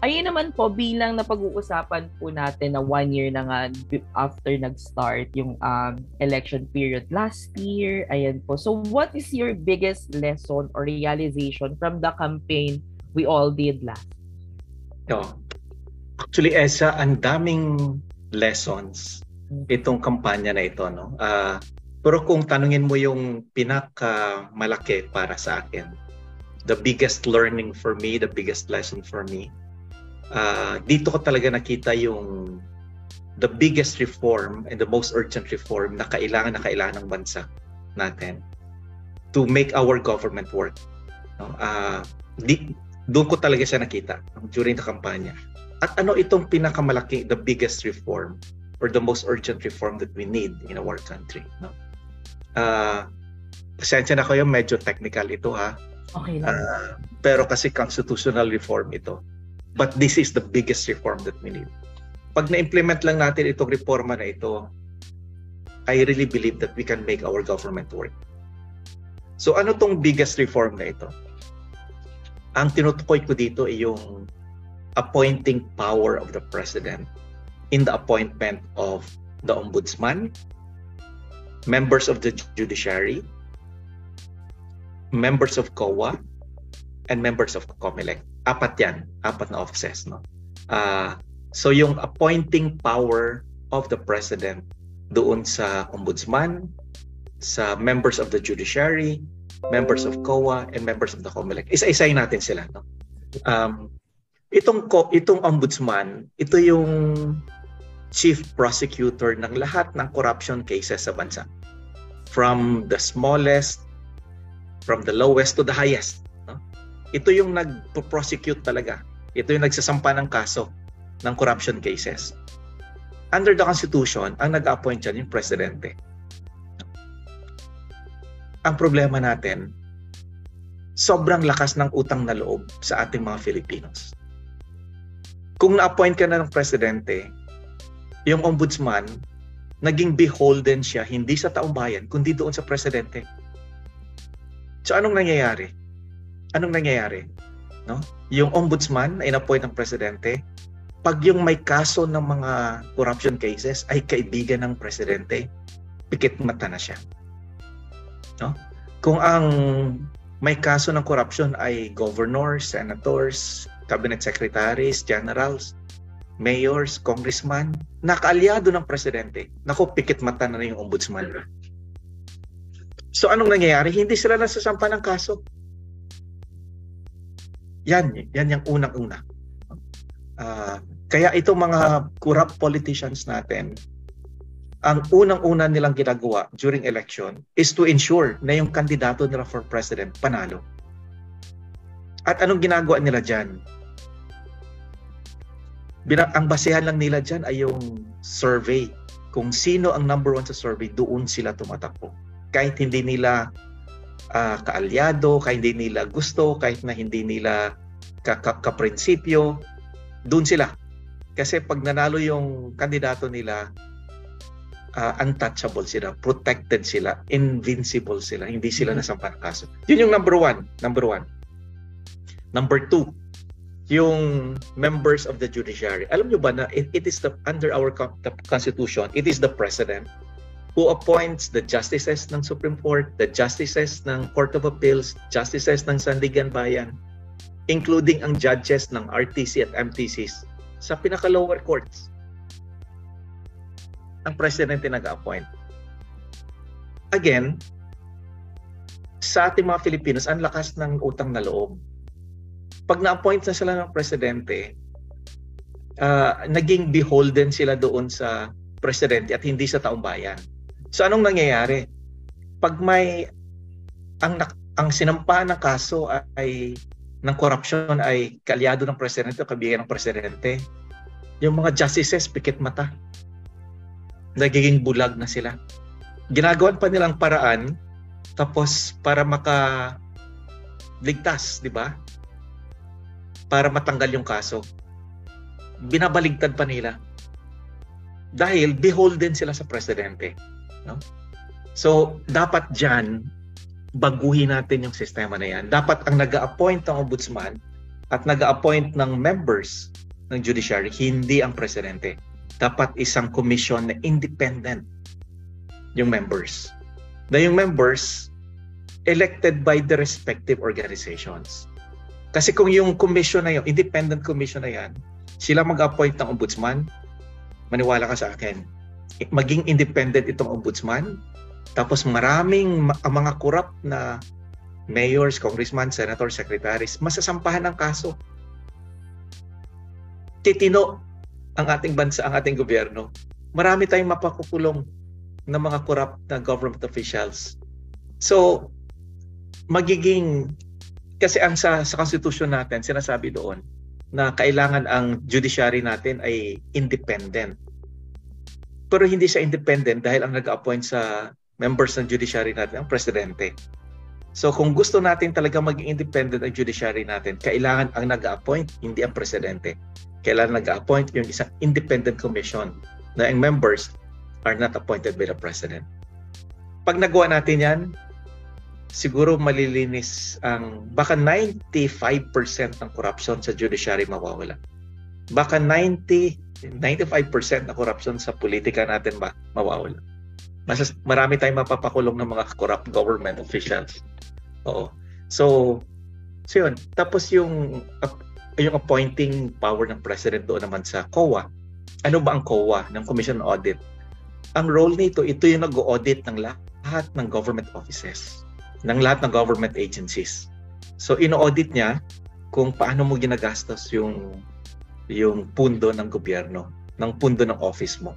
ayun 0.04 0.28
naman 0.28 0.52
po, 0.52 0.68
bilang 0.68 1.16
napag-uusapan 1.16 2.12
po 2.20 2.28
natin 2.28 2.76
na 2.76 2.82
one 2.84 3.08
year 3.08 3.32
na 3.32 3.48
nga 3.48 3.60
after 4.12 4.52
nag-start 4.52 5.32
yung 5.32 5.56
um, 5.64 5.96
election 6.20 6.68
period 6.76 7.08
last 7.08 7.48
year. 7.56 8.04
Ayan 8.12 8.44
po. 8.44 8.60
So, 8.60 8.84
what 8.92 9.16
is 9.16 9.32
your 9.32 9.56
biggest 9.56 10.12
lesson 10.12 10.68
or 10.76 10.84
realization 10.84 11.76
from 11.80 12.04
the 12.04 12.12
campaign 12.20 12.84
we 13.16 13.24
all 13.24 13.48
did 13.48 13.80
last? 13.80 14.04
No. 15.08 15.40
Actually, 16.20 16.52
Esa, 16.54 16.94
ang 16.94 17.18
daming 17.18 17.98
lessons 18.34 19.24
hmm. 19.48 19.64
itong 19.72 20.04
kampanya 20.04 20.52
na 20.52 20.68
ito. 20.68 20.84
No? 20.92 21.16
Uh, 21.16 21.56
pero 22.04 22.20
kung 22.20 22.44
tanungin 22.44 22.84
mo 22.84 23.00
yung 23.00 23.48
pinaka 23.56 24.44
malaki 24.52 25.08
para 25.08 25.40
sa 25.40 25.64
akin, 25.64 25.88
the 26.68 26.76
biggest 26.76 27.24
learning 27.24 27.72
for 27.72 27.96
me, 27.96 28.20
the 28.20 28.28
biggest 28.28 28.68
lesson 28.68 29.00
for 29.00 29.24
me, 29.24 29.48
uh, 30.28 30.76
dito 30.84 31.08
ko 31.08 31.16
talaga 31.16 31.48
nakita 31.48 31.96
yung 31.96 32.60
the 33.40 33.48
biggest 33.48 33.98
reform 34.04 34.68
and 34.68 34.76
the 34.76 34.86
most 34.86 35.16
urgent 35.16 35.48
reform 35.48 35.96
na 35.96 36.04
kailangan 36.12 36.54
na 36.54 36.62
kailangan 36.62 37.02
ng 37.02 37.08
bansa 37.08 37.48
natin 37.96 38.44
to 39.32 39.48
make 39.48 39.72
our 39.72 39.96
government 39.96 40.46
work. 40.52 40.76
No? 41.40 41.50
Uh, 41.56 42.04
di, 42.44 42.76
doon 43.08 43.32
ko 43.32 43.40
talaga 43.40 43.64
siya 43.64 43.80
nakita 43.80 44.20
during 44.52 44.76
the 44.76 44.84
kampanya. 44.84 45.32
At 45.80 45.96
ano 45.96 46.14
itong 46.14 46.52
pinakamalaki, 46.52 47.26
the 47.26 47.36
biggest 47.36 47.82
reform 47.82 48.38
or 48.78 48.92
the 48.92 49.00
most 49.00 49.24
urgent 49.24 49.64
reform 49.64 49.96
that 49.98 50.12
we 50.12 50.28
need 50.28 50.52
in 50.68 50.76
our 50.76 51.00
country. 51.02 51.42
No? 51.58 51.72
Uh, 52.58 53.06
pasensya 53.78 54.18
na 54.18 54.26
kayo, 54.26 54.46
medyo 54.46 54.78
technical 54.78 55.26
ito 55.30 55.54
ha. 55.54 55.78
Okay 56.14 56.38
lang. 56.38 56.54
Uh, 56.54 56.88
pero 57.20 57.42
kasi 57.48 57.70
constitutional 57.70 58.50
reform 58.50 58.94
ito. 58.94 59.22
But 59.74 59.94
this 59.98 60.14
is 60.16 60.30
the 60.30 60.42
biggest 60.42 60.86
reform 60.86 61.18
that 61.26 61.34
we 61.42 61.50
need. 61.50 61.70
Pag 62.34 62.50
na-implement 62.50 63.02
lang 63.02 63.18
natin 63.18 63.50
itong 63.50 63.70
reforma 63.70 64.14
na 64.14 64.30
ito, 64.30 64.70
I 65.90 66.06
really 66.06 66.26
believe 66.26 66.62
that 66.62 66.72
we 66.78 66.86
can 66.86 67.02
make 67.04 67.26
our 67.26 67.42
government 67.42 67.90
work. 67.90 68.14
So 69.36 69.58
ano 69.58 69.74
tong 69.74 70.00
biggest 70.00 70.38
reform 70.38 70.78
na 70.78 70.94
ito? 70.94 71.10
Ang 72.54 72.70
tinutukoy 72.70 73.26
ko 73.26 73.34
dito 73.34 73.66
ay 73.66 73.82
yung 73.82 74.30
appointing 74.94 75.66
power 75.74 76.14
of 76.14 76.30
the 76.30 76.40
president 76.54 77.10
in 77.74 77.82
the 77.82 77.90
appointment 77.90 78.62
of 78.78 79.02
the 79.42 79.50
ombudsman, 79.50 80.30
members 81.66 82.08
of 82.08 82.20
the 82.20 82.32
judiciary, 82.56 83.24
members 85.12 85.56
of 85.58 85.74
COA, 85.74 86.18
and 87.08 87.22
members 87.22 87.56
of 87.56 87.66
COMELEC. 87.80 88.20
Apat 88.44 88.76
yan. 88.80 89.08
Apat 89.24 89.52
na 89.52 89.60
offices. 89.60 90.06
No? 90.06 90.20
Uh, 90.68 91.16
so 91.52 91.70
yung 91.70 91.96
appointing 92.00 92.76
power 92.80 93.44
of 93.72 93.88
the 93.88 93.96
president 93.96 94.64
doon 95.12 95.44
sa 95.44 95.88
ombudsman, 95.92 96.68
sa 97.40 97.76
members 97.76 98.18
of 98.18 98.32
the 98.32 98.40
judiciary, 98.40 99.20
members 99.68 100.04
of 100.04 100.20
COA, 100.24 100.68
and 100.72 100.84
members 100.84 101.12
of 101.12 101.22
the 101.24 101.30
COMELEC. 101.32 101.68
Isa-isayin 101.72 102.16
natin 102.20 102.40
sila. 102.40 102.64
No? 102.72 102.80
Um, 103.44 103.92
itong, 104.52 104.88
itong 105.12 105.40
ombudsman, 105.44 106.28
ito 106.40 106.56
yung 106.56 106.86
chief 108.14 108.46
prosecutor 108.54 109.34
ng 109.34 109.58
lahat 109.58 109.90
ng 109.98 110.06
corruption 110.14 110.62
cases 110.62 111.10
sa 111.10 111.12
bansa. 111.12 111.42
From 112.30 112.86
the 112.86 112.96
smallest, 112.96 113.82
from 114.86 115.02
the 115.02 115.10
lowest 115.10 115.58
to 115.58 115.66
the 115.66 115.74
highest. 115.74 116.22
No? 116.46 116.62
Ito 117.10 117.34
yung 117.34 117.58
nag-prosecute 117.58 118.62
talaga. 118.62 119.02
Ito 119.34 119.58
yung 119.58 119.66
nagsasampa 119.66 120.14
ng 120.14 120.30
kaso 120.30 120.70
ng 121.26 121.34
corruption 121.34 121.82
cases. 121.82 122.30
Under 123.34 123.58
the 123.58 123.66
Constitution, 123.66 124.38
ang 124.38 124.54
nag-appoint 124.54 125.02
dyan 125.02 125.26
yung 125.26 125.30
presidente. 125.30 125.98
Ang 128.62 128.78
problema 128.78 129.18
natin, 129.18 129.74
sobrang 130.94 131.42
lakas 131.42 131.74
ng 131.74 131.90
utang 131.90 132.22
na 132.30 132.38
loob 132.38 132.70
sa 132.78 133.02
ating 133.02 133.26
mga 133.26 133.42
Filipinos. 133.42 134.14
Kung 135.58 135.82
na-appoint 135.82 136.14
ka 136.14 136.30
na 136.30 136.46
ng 136.46 136.50
presidente, 136.54 137.26
yung 138.24 138.40
ombudsman, 138.44 139.04
naging 139.84 140.16
beholden 140.16 140.80
siya 140.80 141.04
hindi 141.04 141.36
sa 141.36 141.52
taong 141.52 141.76
bayan, 141.76 142.08
kundi 142.08 142.32
doon 142.32 142.52
sa 142.52 142.64
presidente. 142.64 143.24
So 144.84 144.96
anong 144.96 145.16
nangyayari? 145.16 145.72
Anong 146.56 146.72
nangyayari? 146.72 147.28
No? 147.84 148.00
Yung 148.32 148.52
ombudsman 148.56 149.20
na 149.20 149.28
inappoint 149.28 149.64
ng 149.64 149.76
presidente, 149.76 150.40
pag 151.04 151.20
yung 151.20 151.44
may 151.44 151.60
kaso 151.60 152.08
ng 152.08 152.20
mga 152.20 152.52
corruption 152.96 153.36
cases 153.36 153.84
ay 153.92 154.00
kaibigan 154.00 154.64
ng 154.64 154.72
presidente, 154.80 155.52
pikit 156.08 156.40
mata 156.40 156.64
na 156.64 156.80
siya. 156.80 156.96
No? 158.40 158.56
Kung 159.04 159.20
ang 159.20 159.46
may 160.40 160.56
kaso 160.56 160.92
ng 160.92 161.04
corruption 161.04 161.52
ay 161.60 161.92
governors, 161.92 162.72
senators, 162.72 163.68
cabinet 163.88 164.24
secretaries, 164.24 165.04
generals, 165.04 165.76
mayors, 166.38 166.98
congressman, 166.98 167.74
nakaalyado 168.02 168.74
ng 168.74 168.84
presidente, 168.84 169.50
naku, 169.62 169.90
pikit 169.94 170.20
mata 170.20 170.50
na 170.50 170.62
yung 170.62 170.88
ombudsman. 170.88 171.30
So 173.14 173.30
anong 173.30 173.54
nangyayari? 173.54 173.94
Hindi 173.94 174.18
sila 174.18 174.34
nasasampa 174.34 174.90
ng 174.90 175.02
kaso. 175.04 175.46
Yan, 177.86 178.10
yan 178.34 178.50
yung 178.58 178.64
unang-una. 178.66 179.22
Uh, 180.34 180.82
kaya 181.06 181.30
itong 181.36 181.62
mga 181.62 182.10
corrupt 182.18 182.58
politicians 182.58 183.30
natin, 183.30 183.78
ang 184.84 185.00
unang-una 185.14 185.70
nilang 185.70 185.94
ginagawa 185.94 186.50
during 186.58 186.84
election 186.84 187.40
is 187.56 187.72
to 187.72 187.88
ensure 187.88 188.36
na 188.44 188.58
yung 188.58 188.68
kandidato 188.68 189.24
nila 189.24 189.46
for 189.46 189.62
president 189.64 190.12
panalo. 190.18 190.60
At 192.24 192.40
anong 192.42 192.60
ginagawa 192.60 193.00
nila 193.00 193.20
dyan? 193.22 193.60
Ang 196.10 196.46
basehan 196.52 196.84
lang 196.84 197.00
nila 197.00 197.24
dyan 197.24 197.48
ay 197.48 197.64
yung 197.64 198.04
survey. 198.20 198.92
Kung 199.32 199.50
sino 199.50 199.90
ang 199.90 200.04
number 200.04 200.36
one 200.36 200.44
sa 200.44 200.54
survey, 200.54 200.92
doon 200.92 201.24
sila 201.24 201.56
tumatakbo. 201.56 202.12
Kahit 202.52 202.78
hindi 202.78 203.02
nila 203.02 203.50
uh, 204.30 204.56
kaalyado, 204.62 205.40
kahit 205.40 205.64
hindi 205.64 205.88
nila 205.88 206.06
gusto, 206.06 206.60
kahit 206.60 206.84
na 206.84 206.92
hindi 206.92 207.24
nila 207.24 207.74
kaprinsipyo, 208.24 209.58
doon 210.28 210.44
sila. 210.44 210.72
Kasi 211.34 211.58
pag 211.60 211.82
nanalo 211.82 212.20
yung 212.20 212.78
kandidato 212.78 213.26
nila, 213.26 213.74
uh, 214.94 215.12
untouchable 215.18 215.84
sila, 215.84 216.14
protected 216.22 216.86
sila, 216.86 217.18
invincible 217.28 218.22
sila, 218.22 218.46
hindi 218.46 218.70
sila 218.70 218.94
mm-hmm. 218.94 219.02
nasampan 219.02 219.34
kaso. 219.42 219.66
Yun 219.90 220.08
yung 220.08 220.12
number 220.14 220.34
one. 220.38 220.64
Number 220.80 221.04
one. 221.04 221.26
Number 222.54 222.86
two, 222.86 223.10
yung 223.92 224.56
members 224.76 225.28
of 225.28 225.36
the 225.36 225.48
judiciary. 225.48 226.08
Alam 226.08 226.32
nyo 226.32 226.40
ba 226.40 226.52
na 226.52 226.64
it, 226.72 226.88
it 226.96 227.04
is 227.04 227.20
the 227.20 227.36
under 227.44 227.68
our 227.72 227.92
the 228.24 228.32
constitution, 228.48 229.12
it 229.12 229.28
is 229.28 229.36
the 229.36 229.50
president 229.50 230.08
who 230.74 230.90
appoints 230.90 231.48
the 231.52 231.62
justices 231.62 232.26
ng 232.34 232.42
Supreme 232.42 232.74
Court, 232.82 233.14
the 233.20 233.30
justices 233.30 234.02
ng 234.08 234.26
Court 234.34 234.58
of 234.58 234.66
Appeals, 234.66 235.14
justices 235.30 235.86
ng 235.86 236.02
Sandigan 236.02 236.50
Bayan, 236.50 236.98
including 237.70 238.26
ang 238.26 238.34
judges 238.34 238.90
ng 238.90 239.06
RTC 239.06 239.62
at 239.62 239.70
MTCs 239.78 240.42
sa 240.82 240.98
pinaka-lower 240.98 241.62
courts. 241.62 242.10
Ang 244.26 244.34
presidente 244.34 244.90
nag-appoint. 244.90 245.46
Again, 247.14 247.62
sa 249.22 249.48
ating 249.48 249.70
mga 249.70 249.80
Filipinos, 249.86 250.26
ang 250.26 250.42
lakas 250.42 250.74
ng 250.74 250.98
utang 251.00 251.30
na 251.30 251.40
loob. 251.40 251.78
Pag 252.84 253.00
na-appoint 253.00 253.44
na 253.44 253.56
sila 253.56 253.72
ng 253.80 253.90
presidente, 253.96 254.76
uh, 256.00 256.44
naging 256.48 256.90
beholden 256.90 257.48
sila 257.54 257.78
doon 257.78 258.10
sa 258.10 258.50
presidente 258.82 259.32
at 259.32 259.40
hindi 259.40 259.64
sa 259.64 259.80
taong 259.80 260.04
bayan. 260.04 260.36
So 260.92 261.08
anong 261.08 261.24
nangyayari? 261.24 261.88
Pag 262.60 262.78
may 262.78 263.28
ang 264.22 264.38
ang 264.76 264.88
sinampahan 264.90 265.50
ng 265.54 265.60
kaso 265.60 266.10
ay 266.36 266.76
ng 267.24 267.36
korupsyon 267.40 268.04
ay 268.04 268.36
kalyado 268.44 268.84
ng 268.84 269.00
presidente 269.00 269.40
o 269.40 269.48
kabigan 269.48 269.84
ng 269.84 269.90
presidente, 269.90 270.60
yung 271.40 271.56
mga 271.56 271.72
justices 271.72 272.28
pikit 272.28 272.60
mata. 272.60 272.92
Nagiging 274.36 274.84
bulag 274.84 275.16
na 275.16 275.24
sila. 275.24 275.56
Ginagawan 276.28 276.76
pa 276.76 276.92
nilang 276.92 277.16
paraan 277.16 277.80
tapos 278.34 278.92
para 279.00 279.22
maka 279.22 279.96
ligtas, 281.00 281.62
di 281.64 281.70
ba? 281.70 281.96
Para 283.48 283.68
matanggal 283.68 284.10
yung 284.10 284.26
kaso. 284.26 284.64
Binabaligtad 285.90 286.56
pa 286.56 286.64
nila. 286.64 286.96
Dahil 288.34 288.74
beholden 288.74 289.36
sila 289.36 289.54
sa 289.54 289.62
presidente. 289.66 290.34
No? 290.88 290.98
So, 291.74 292.22
dapat 292.30 292.70
dyan, 292.70 293.26
baguhin 293.98 294.50
natin 294.50 294.86
yung 294.86 294.94
sistema 294.94 295.38
na 295.38 295.50
yan. 295.50 295.70
Dapat 295.70 296.06
ang 296.10 296.18
nag 296.18 296.34
appoint 296.34 296.86
ng 296.86 297.06
ombudsman 297.06 297.58
at 298.10 298.26
nag 298.26 298.42
appoint 298.42 298.94
ng 298.98 299.10
members 299.18 299.90
ng 300.34 300.42
judiciary, 300.42 300.90
hindi 300.90 301.42
ang 301.42 301.54
presidente. 301.54 302.18
Dapat 302.58 302.94
isang 302.98 303.30
commission 303.30 303.90
na 303.90 303.98
independent 304.02 304.86
yung 305.94 306.10
members. 306.10 306.74
Na 307.30 307.38
yung 307.38 307.54
members 307.54 308.30
elected 309.06 309.62
by 309.62 309.78
the 309.82 309.98
respective 309.98 310.58
organizations. 310.62 311.66
Kasi 312.34 312.50
kung 312.50 312.66
yung 312.66 312.98
commission 312.98 313.46
na 313.46 313.54
yun, 313.54 313.64
independent 313.64 314.26
commission 314.26 314.66
na 314.66 314.74
yan, 314.74 314.90
sila 315.38 315.62
mag-appoint 315.62 316.18
ng 316.18 316.34
ombudsman, 316.34 316.90
maniwala 317.70 318.10
ka 318.10 318.16
sa 318.18 318.34
akin, 318.34 318.66
maging 319.30 319.62
independent 319.70 320.26
itong 320.26 320.58
ombudsman, 320.58 321.22
tapos 321.78 322.02
maraming 322.02 322.90
ang 323.06 323.14
mga 323.14 323.38
corrupt 323.38 323.74
na 323.86 324.18
mayors, 324.90 325.38
congressman, 325.38 325.94
senator, 325.94 326.28
secretaries, 326.28 326.98
masasampahan 326.98 327.70
ng 327.70 327.76
kaso. 327.78 328.18
Titino 330.44 331.00
ang 331.54 331.66
ating 331.70 331.94
bansa, 331.94 332.26
ang 332.26 332.34
ating 332.34 332.58
gobyerno. 332.58 333.14
Marami 333.54 333.86
tayong 333.86 334.10
mapakukulong 334.10 334.82
ng 335.46 335.60
mga 335.62 335.86
corrupt 335.86 336.18
na 336.26 336.42
government 336.42 336.82
officials. 336.82 337.56
So, 338.18 338.68
magiging, 339.70 340.52
kasi 341.18 341.38
ang 341.38 341.54
sa, 341.54 341.82
sa 341.86 341.94
constitution 341.94 342.50
natin, 342.50 342.82
sinasabi 342.82 343.30
doon, 343.34 343.62
na 344.14 344.30
kailangan 344.30 344.86
ang 344.86 345.22
judiciary 345.26 345.82
natin 345.82 346.22
ay 346.22 346.62
independent. 346.74 347.58
Pero 348.86 349.10
hindi 349.10 349.26
siya 349.26 349.42
independent 349.42 350.06
dahil 350.06 350.22
ang 350.22 350.38
nag-appoint 350.38 350.86
sa 350.86 351.30
members 351.58 351.98
ng 351.98 352.06
judiciary 352.06 352.54
natin 352.54 352.82
ang 352.82 352.88
presidente. 352.90 353.54
So 354.34 354.50
kung 354.50 354.74
gusto 354.74 354.98
natin 354.98 355.30
talaga 355.30 355.62
maging 355.62 355.98
independent 355.98 356.42
ang 356.42 356.54
judiciary 356.54 357.06
natin, 357.06 357.38
kailangan 357.38 357.94
ang 357.94 358.10
nag-appoint, 358.10 358.78
hindi 358.82 359.06
ang 359.06 359.14
presidente. 359.14 359.78
Kailangan 360.26 360.62
nag-appoint 360.62 361.14
yung 361.14 361.26
isang 361.26 361.50
independent 361.62 362.18
commission 362.18 362.74
na 363.14 363.30
ang 363.30 363.38
members 363.38 363.94
are 364.42 364.58
not 364.58 364.74
appointed 364.74 365.14
by 365.14 365.26
the 365.26 365.34
president. 365.38 365.86
Pag 366.82 366.98
nagawa 366.98 367.30
natin 367.30 367.58
yan, 367.62 367.80
siguro 368.94 369.34
malilinis 369.34 370.38
ang 370.46 370.86
baka 370.94 371.18
95% 371.18 372.78
ng 372.78 372.90
corruption 372.94 373.42
sa 373.42 373.50
judiciary 373.50 374.06
mawawala. 374.06 374.54
Baka 375.34 375.58
90 375.58 376.38
95% 376.64 377.68
na 377.68 377.74
corruption 377.74 378.16
sa 378.16 378.32
politika 378.32 378.86
natin 378.86 379.18
ba 379.20 379.34
mawawala 379.52 379.98
mas 380.64 380.80
marami 381.04 381.36
tayong 381.36 381.60
mapapakulong 381.60 382.16
ng 382.16 382.28
mga 382.28 382.44
corrupt 382.56 382.88
government 382.88 383.36
officials. 383.36 384.00
Oo. 384.64 384.88
So, 385.28 385.80
so 386.48 386.64
yun. 386.64 386.74
Tapos 386.96 387.28
yung 387.28 387.84
yung 388.56 388.74
appointing 388.76 389.52
power 389.60 389.84
ng 389.90 390.00
president 390.00 390.48
doon 390.48 390.64
naman 390.64 390.82
sa 390.86 391.04
COA. 391.12 391.52
Ano 392.08 392.20
ba 392.20 392.36
ang 392.36 392.42
COA 392.44 392.88
ng 392.92 393.04
Commission 393.04 393.44
on 393.44 393.60
Audit? 393.60 393.76
Ang 394.56 394.70
role 394.70 394.94
nito, 394.94 395.26
ito 395.26 395.44
yung 395.50 395.66
nag-audit 395.66 396.24
ng 396.30 396.38
lahat 396.40 397.04
ng 397.18 397.26
government 397.28 397.66
offices, 397.74 398.43
ng 398.84 398.98
lahat 399.00 399.24
ng 399.24 399.32
government 399.32 399.74
agencies. 399.80 400.46
So, 401.00 401.16
ino-audit 401.16 401.72
niya 401.72 401.98
kung 402.54 402.70
paano 402.70 403.02
mo 403.02 403.18
ginagastos 403.18 403.90
yung 403.90 404.38
yung 405.10 405.52
pundo 405.52 405.92
ng 405.92 406.08
gobyerno, 406.08 406.70
ng 406.96 407.12
pundo 407.20 407.44
ng 407.44 407.58
office 407.60 408.00
mo. 408.00 408.16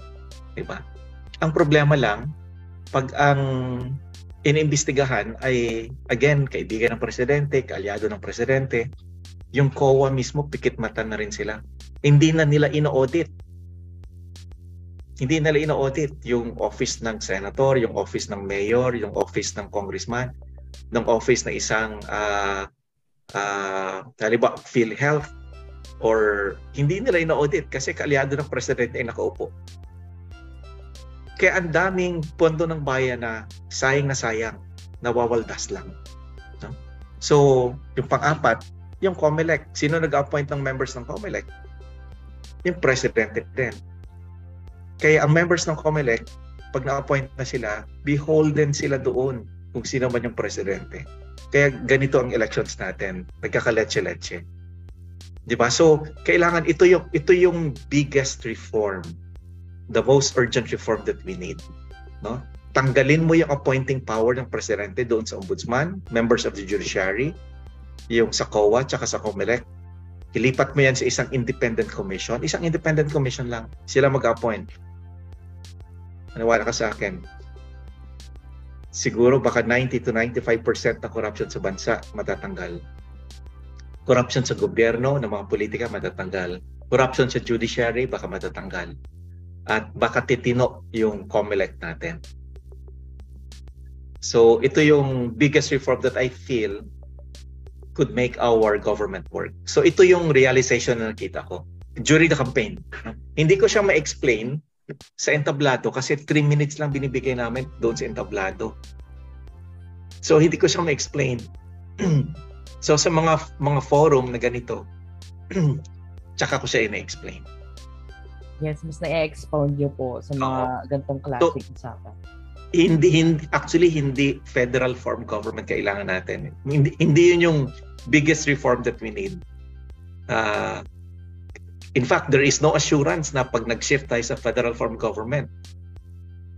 'Di 0.53 0.63
ba? 0.63 0.79
Ang 1.43 1.51
problema 1.51 1.97
lang, 1.97 2.31
pag 2.93 3.11
ang 3.17 3.41
inimbestigahan 4.47 5.35
ay, 5.43 5.89
again, 6.07 6.47
kaibigan 6.47 6.95
ng 6.95 7.01
presidente, 7.03 7.67
kaalyado 7.67 8.07
ng 8.07 8.21
presidente, 8.23 8.87
yung 9.51 9.67
COA 9.67 10.07
mismo, 10.07 10.47
pikit 10.47 10.79
mata 10.79 11.03
na 11.03 11.19
rin 11.19 11.35
sila. 11.35 11.59
Hindi 11.99 12.31
na 12.31 12.47
nila 12.47 12.71
ino-audit. 12.71 13.27
Hindi 15.17 15.35
nila 15.43 15.57
ino-audit 15.59 16.23
yung 16.23 16.55
office 16.63 17.03
ng 17.03 17.19
senator, 17.19 17.75
yung 17.75 17.91
office 17.97 18.31
ng 18.31 18.39
mayor, 18.39 18.95
yung 18.95 19.11
office 19.17 19.57
ng 19.59 19.67
congressman, 19.73 20.31
ng 20.93 21.05
office 21.05 21.43
ng 21.43 21.55
isang 21.55 21.99
uh, 22.07 22.67
uh, 23.35 24.07
halimbawa 24.21 24.55
PhilHealth 24.61 25.27
or 25.99 26.53
hindi 26.77 27.01
nila 27.01 27.21
ino-audit 27.21 27.67
kasi 27.73 27.91
kaalyado 27.91 28.37
ng 28.37 28.47
presidente 28.47 29.01
ay 29.01 29.09
nakaupo. 29.09 29.49
Kaya 31.37 31.61
ang 31.61 31.69
daming 31.69 32.25
pondo 32.37 32.65
ng 32.65 32.81
bayan 32.81 33.21
na 33.21 33.45
sayang 33.69 34.09
na 34.09 34.17
sayang, 34.17 34.57
nawawaldas 35.05 35.69
lang. 35.69 35.85
No? 36.65 36.73
So, 37.21 37.35
yung 37.93 38.09
pang-apat, 38.09 38.65
Yung 38.97 39.13
COMELEC. 39.13 39.77
Sino 39.77 40.01
nag-appoint 40.01 40.49
ng 40.49 40.61
members 40.61 40.97
ng 40.97 41.05
COMELEC? 41.05 41.45
Yung 42.65 42.77
presidente 42.81 43.45
din. 43.53 43.73
Kaya 44.97 45.21
ang 45.21 45.29
members 45.29 45.69
ng 45.69 45.77
COMELEC, 45.77 46.25
pag 46.73 46.83
na-appoint 46.83 47.29
na 47.37 47.45
sila, 47.45 47.85
beholden 48.01 48.73
sila 48.73 48.97
doon 48.97 49.45
kung 49.71 49.83
sino 49.83 50.07
man 50.11 50.23
yung 50.23 50.37
presidente. 50.37 51.03
Kaya 51.51 51.71
ganito 51.71 52.19
ang 52.19 52.35
elections 52.35 52.75
natin. 52.75 53.23
Nagkakaletse-letse. 53.39 54.43
'Di 55.47 55.55
ba? 55.55 55.71
So, 55.71 56.03
kailangan 56.27 56.67
ito 56.67 56.83
yung 56.83 57.07
ito 57.15 57.31
yung 57.31 57.71
biggest 57.87 58.43
reform. 58.43 59.03
The 59.87 60.03
most 60.03 60.35
urgent 60.35 60.75
reform 60.75 61.07
that 61.07 61.23
we 61.23 61.39
need, 61.39 61.63
no? 62.19 62.43
Tanggalin 62.75 63.23
mo 63.23 63.31
yung 63.39 63.47
appointing 63.47 64.03
power 64.03 64.35
ng 64.35 64.51
presidente 64.51 65.07
doon 65.07 65.23
sa 65.23 65.39
ombudsman, 65.39 66.03
members 66.11 66.43
of 66.43 66.51
the 66.59 66.67
judiciary, 66.67 67.31
yung 68.11 68.35
sa 68.35 68.43
COA 68.51 68.83
tsaka 68.83 69.07
sa 69.07 69.23
COMELEC. 69.23 69.63
Ilipat 70.35 70.75
mo 70.75 70.83
yan 70.83 70.93
sa 70.93 71.07
isang 71.07 71.31
independent 71.31 71.87
commission. 71.87 72.43
Isang 72.43 72.67
independent 72.67 73.09
commission 73.09 73.47
lang. 73.47 73.71
Sila 73.87 74.11
mag-appoint. 74.11 74.67
Maniwala 76.35 76.67
ka 76.67 76.75
sa 76.75 76.91
akin. 76.91 77.23
Siguro 78.97 79.37
baka 79.37 79.61
90 79.61 80.09
to 80.09 80.09
95% 80.09 81.05
na 81.05 81.09
corruption 81.13 81.53
sa 81.53 81.61
bansa 81.61 81.93
matatanggal. 82.17 82.81
Corruption 84.09 84.41
sa 84.41 84.57
gobyerno 84.57 85.21
ng 85.21 85.29
mga 85.29 85.45
politika 85.45 85.85
matatanggal. 85.85 86.57
Corruption 86.89 87.29
sa 87.29 87.37
judiciary 87.37 88.09
baka 88.09 88.25
matatanggal. 88.25 88.97
At 89.69 89.93
baka 89.93 90.25
titino 90.25 90.81
yung 90.97 91.29
COMELEC 91.29 91.77
natin. 91.77 92.17
So 94.17 94.57
ito 94.65 94.81
yung 94.81 95.37
biggest 95.37 95.69
reform 95.69 96.01
that 96.01 96.17
I 96.17 96.33
feel 96.33 96.81
could 97.93 98.17
make 98.17 98.33
our 98.41 98.81
government 98.81 99.29
work. 99.29 99.53
So 99.69 99.85
ito 99.85 100.01
yung 100.01 100.33
realization 100.33 101.05
na 101.05 101.13
nakita 101.13 101.45
ko 101.45 101.69
during 102.01 102.33
the 102.33 102.39
campaign. 102.39 102.81
Hindi 103.37 103.61
ko 103.61 103.69
siya 103.69 103.85
ma-explain 103.85 104.57
sa 105.19 105.35
entablado 105.35 105.91
kasi 105.91 106.15
3 106.15 106.43
minutes 106.43 106.79
lang 106.79 106.93
binibigay 106.95 107.35
namin 107.35 107.67
doon 107.83 107.95
sa 107.95 108.07
entablado. 108.07 108.75
So 110.23 110.39
hindi 110.39 110.55
ko 110.55 110.67
siya 110.67 110.83
ma-explain. 110.83 111.43
so 112.85 112.95
sa 112.95 113.09
mga 113.11 113.59
mga 113.59 113.81
forum 113.83 114.31
na 114.31 114.39
ganito, 114.39 114.87
tsaka 116.39 116.59
ko 116.61 116.65
siya 116.65 116.87
ina-explain. 116.87 117.43
Yes, 118.57 118.81
mas 118.81 118.97
na-expound 119.03 119.77
niyo 119.77 119.93
po 119.93 120.17
sa 120.23 120.33
mga 120.33 120.61
uh, 120.65 120.81
gantong 120.89 121.21
klaseng 121.21 121.61
so, 121.61 121.73
usapan 121.77 122.15
hindi, 122.75 123.09
hindi 123.11 123.47
actually 123.55 123.87
hindi 123.87 124.43
federal 124.43 124.91
form 124.91 125.23
government 125.23 125.71
kailangan 125.71 126.11
natin. 126.11 126.51
Hindi 126.67 126.91
hindi 126.99 127.31
yun 127.31 127.41
yung 127.41 127.59
biggest 128.11 128.47
reform 128.47 128.83
that 128.83 128.99
we 128.99 129.11
need. 129.11 129.39
Uh, 130.27 130.83
in 131.97 132.05
fact, 132.05 132.29
there 132.29 132.45
is 132.45 132.61
no 132.61 132.77
assurance 132.77 133.33
na 133.33 133.41
pag 133.41 133.65
nag-shift 133.65 134.05
tayo 134.05 134.21
sa 134.21 134.37
federal 134.37 134.77
form 134.77 135.01
government, 135.01 135.49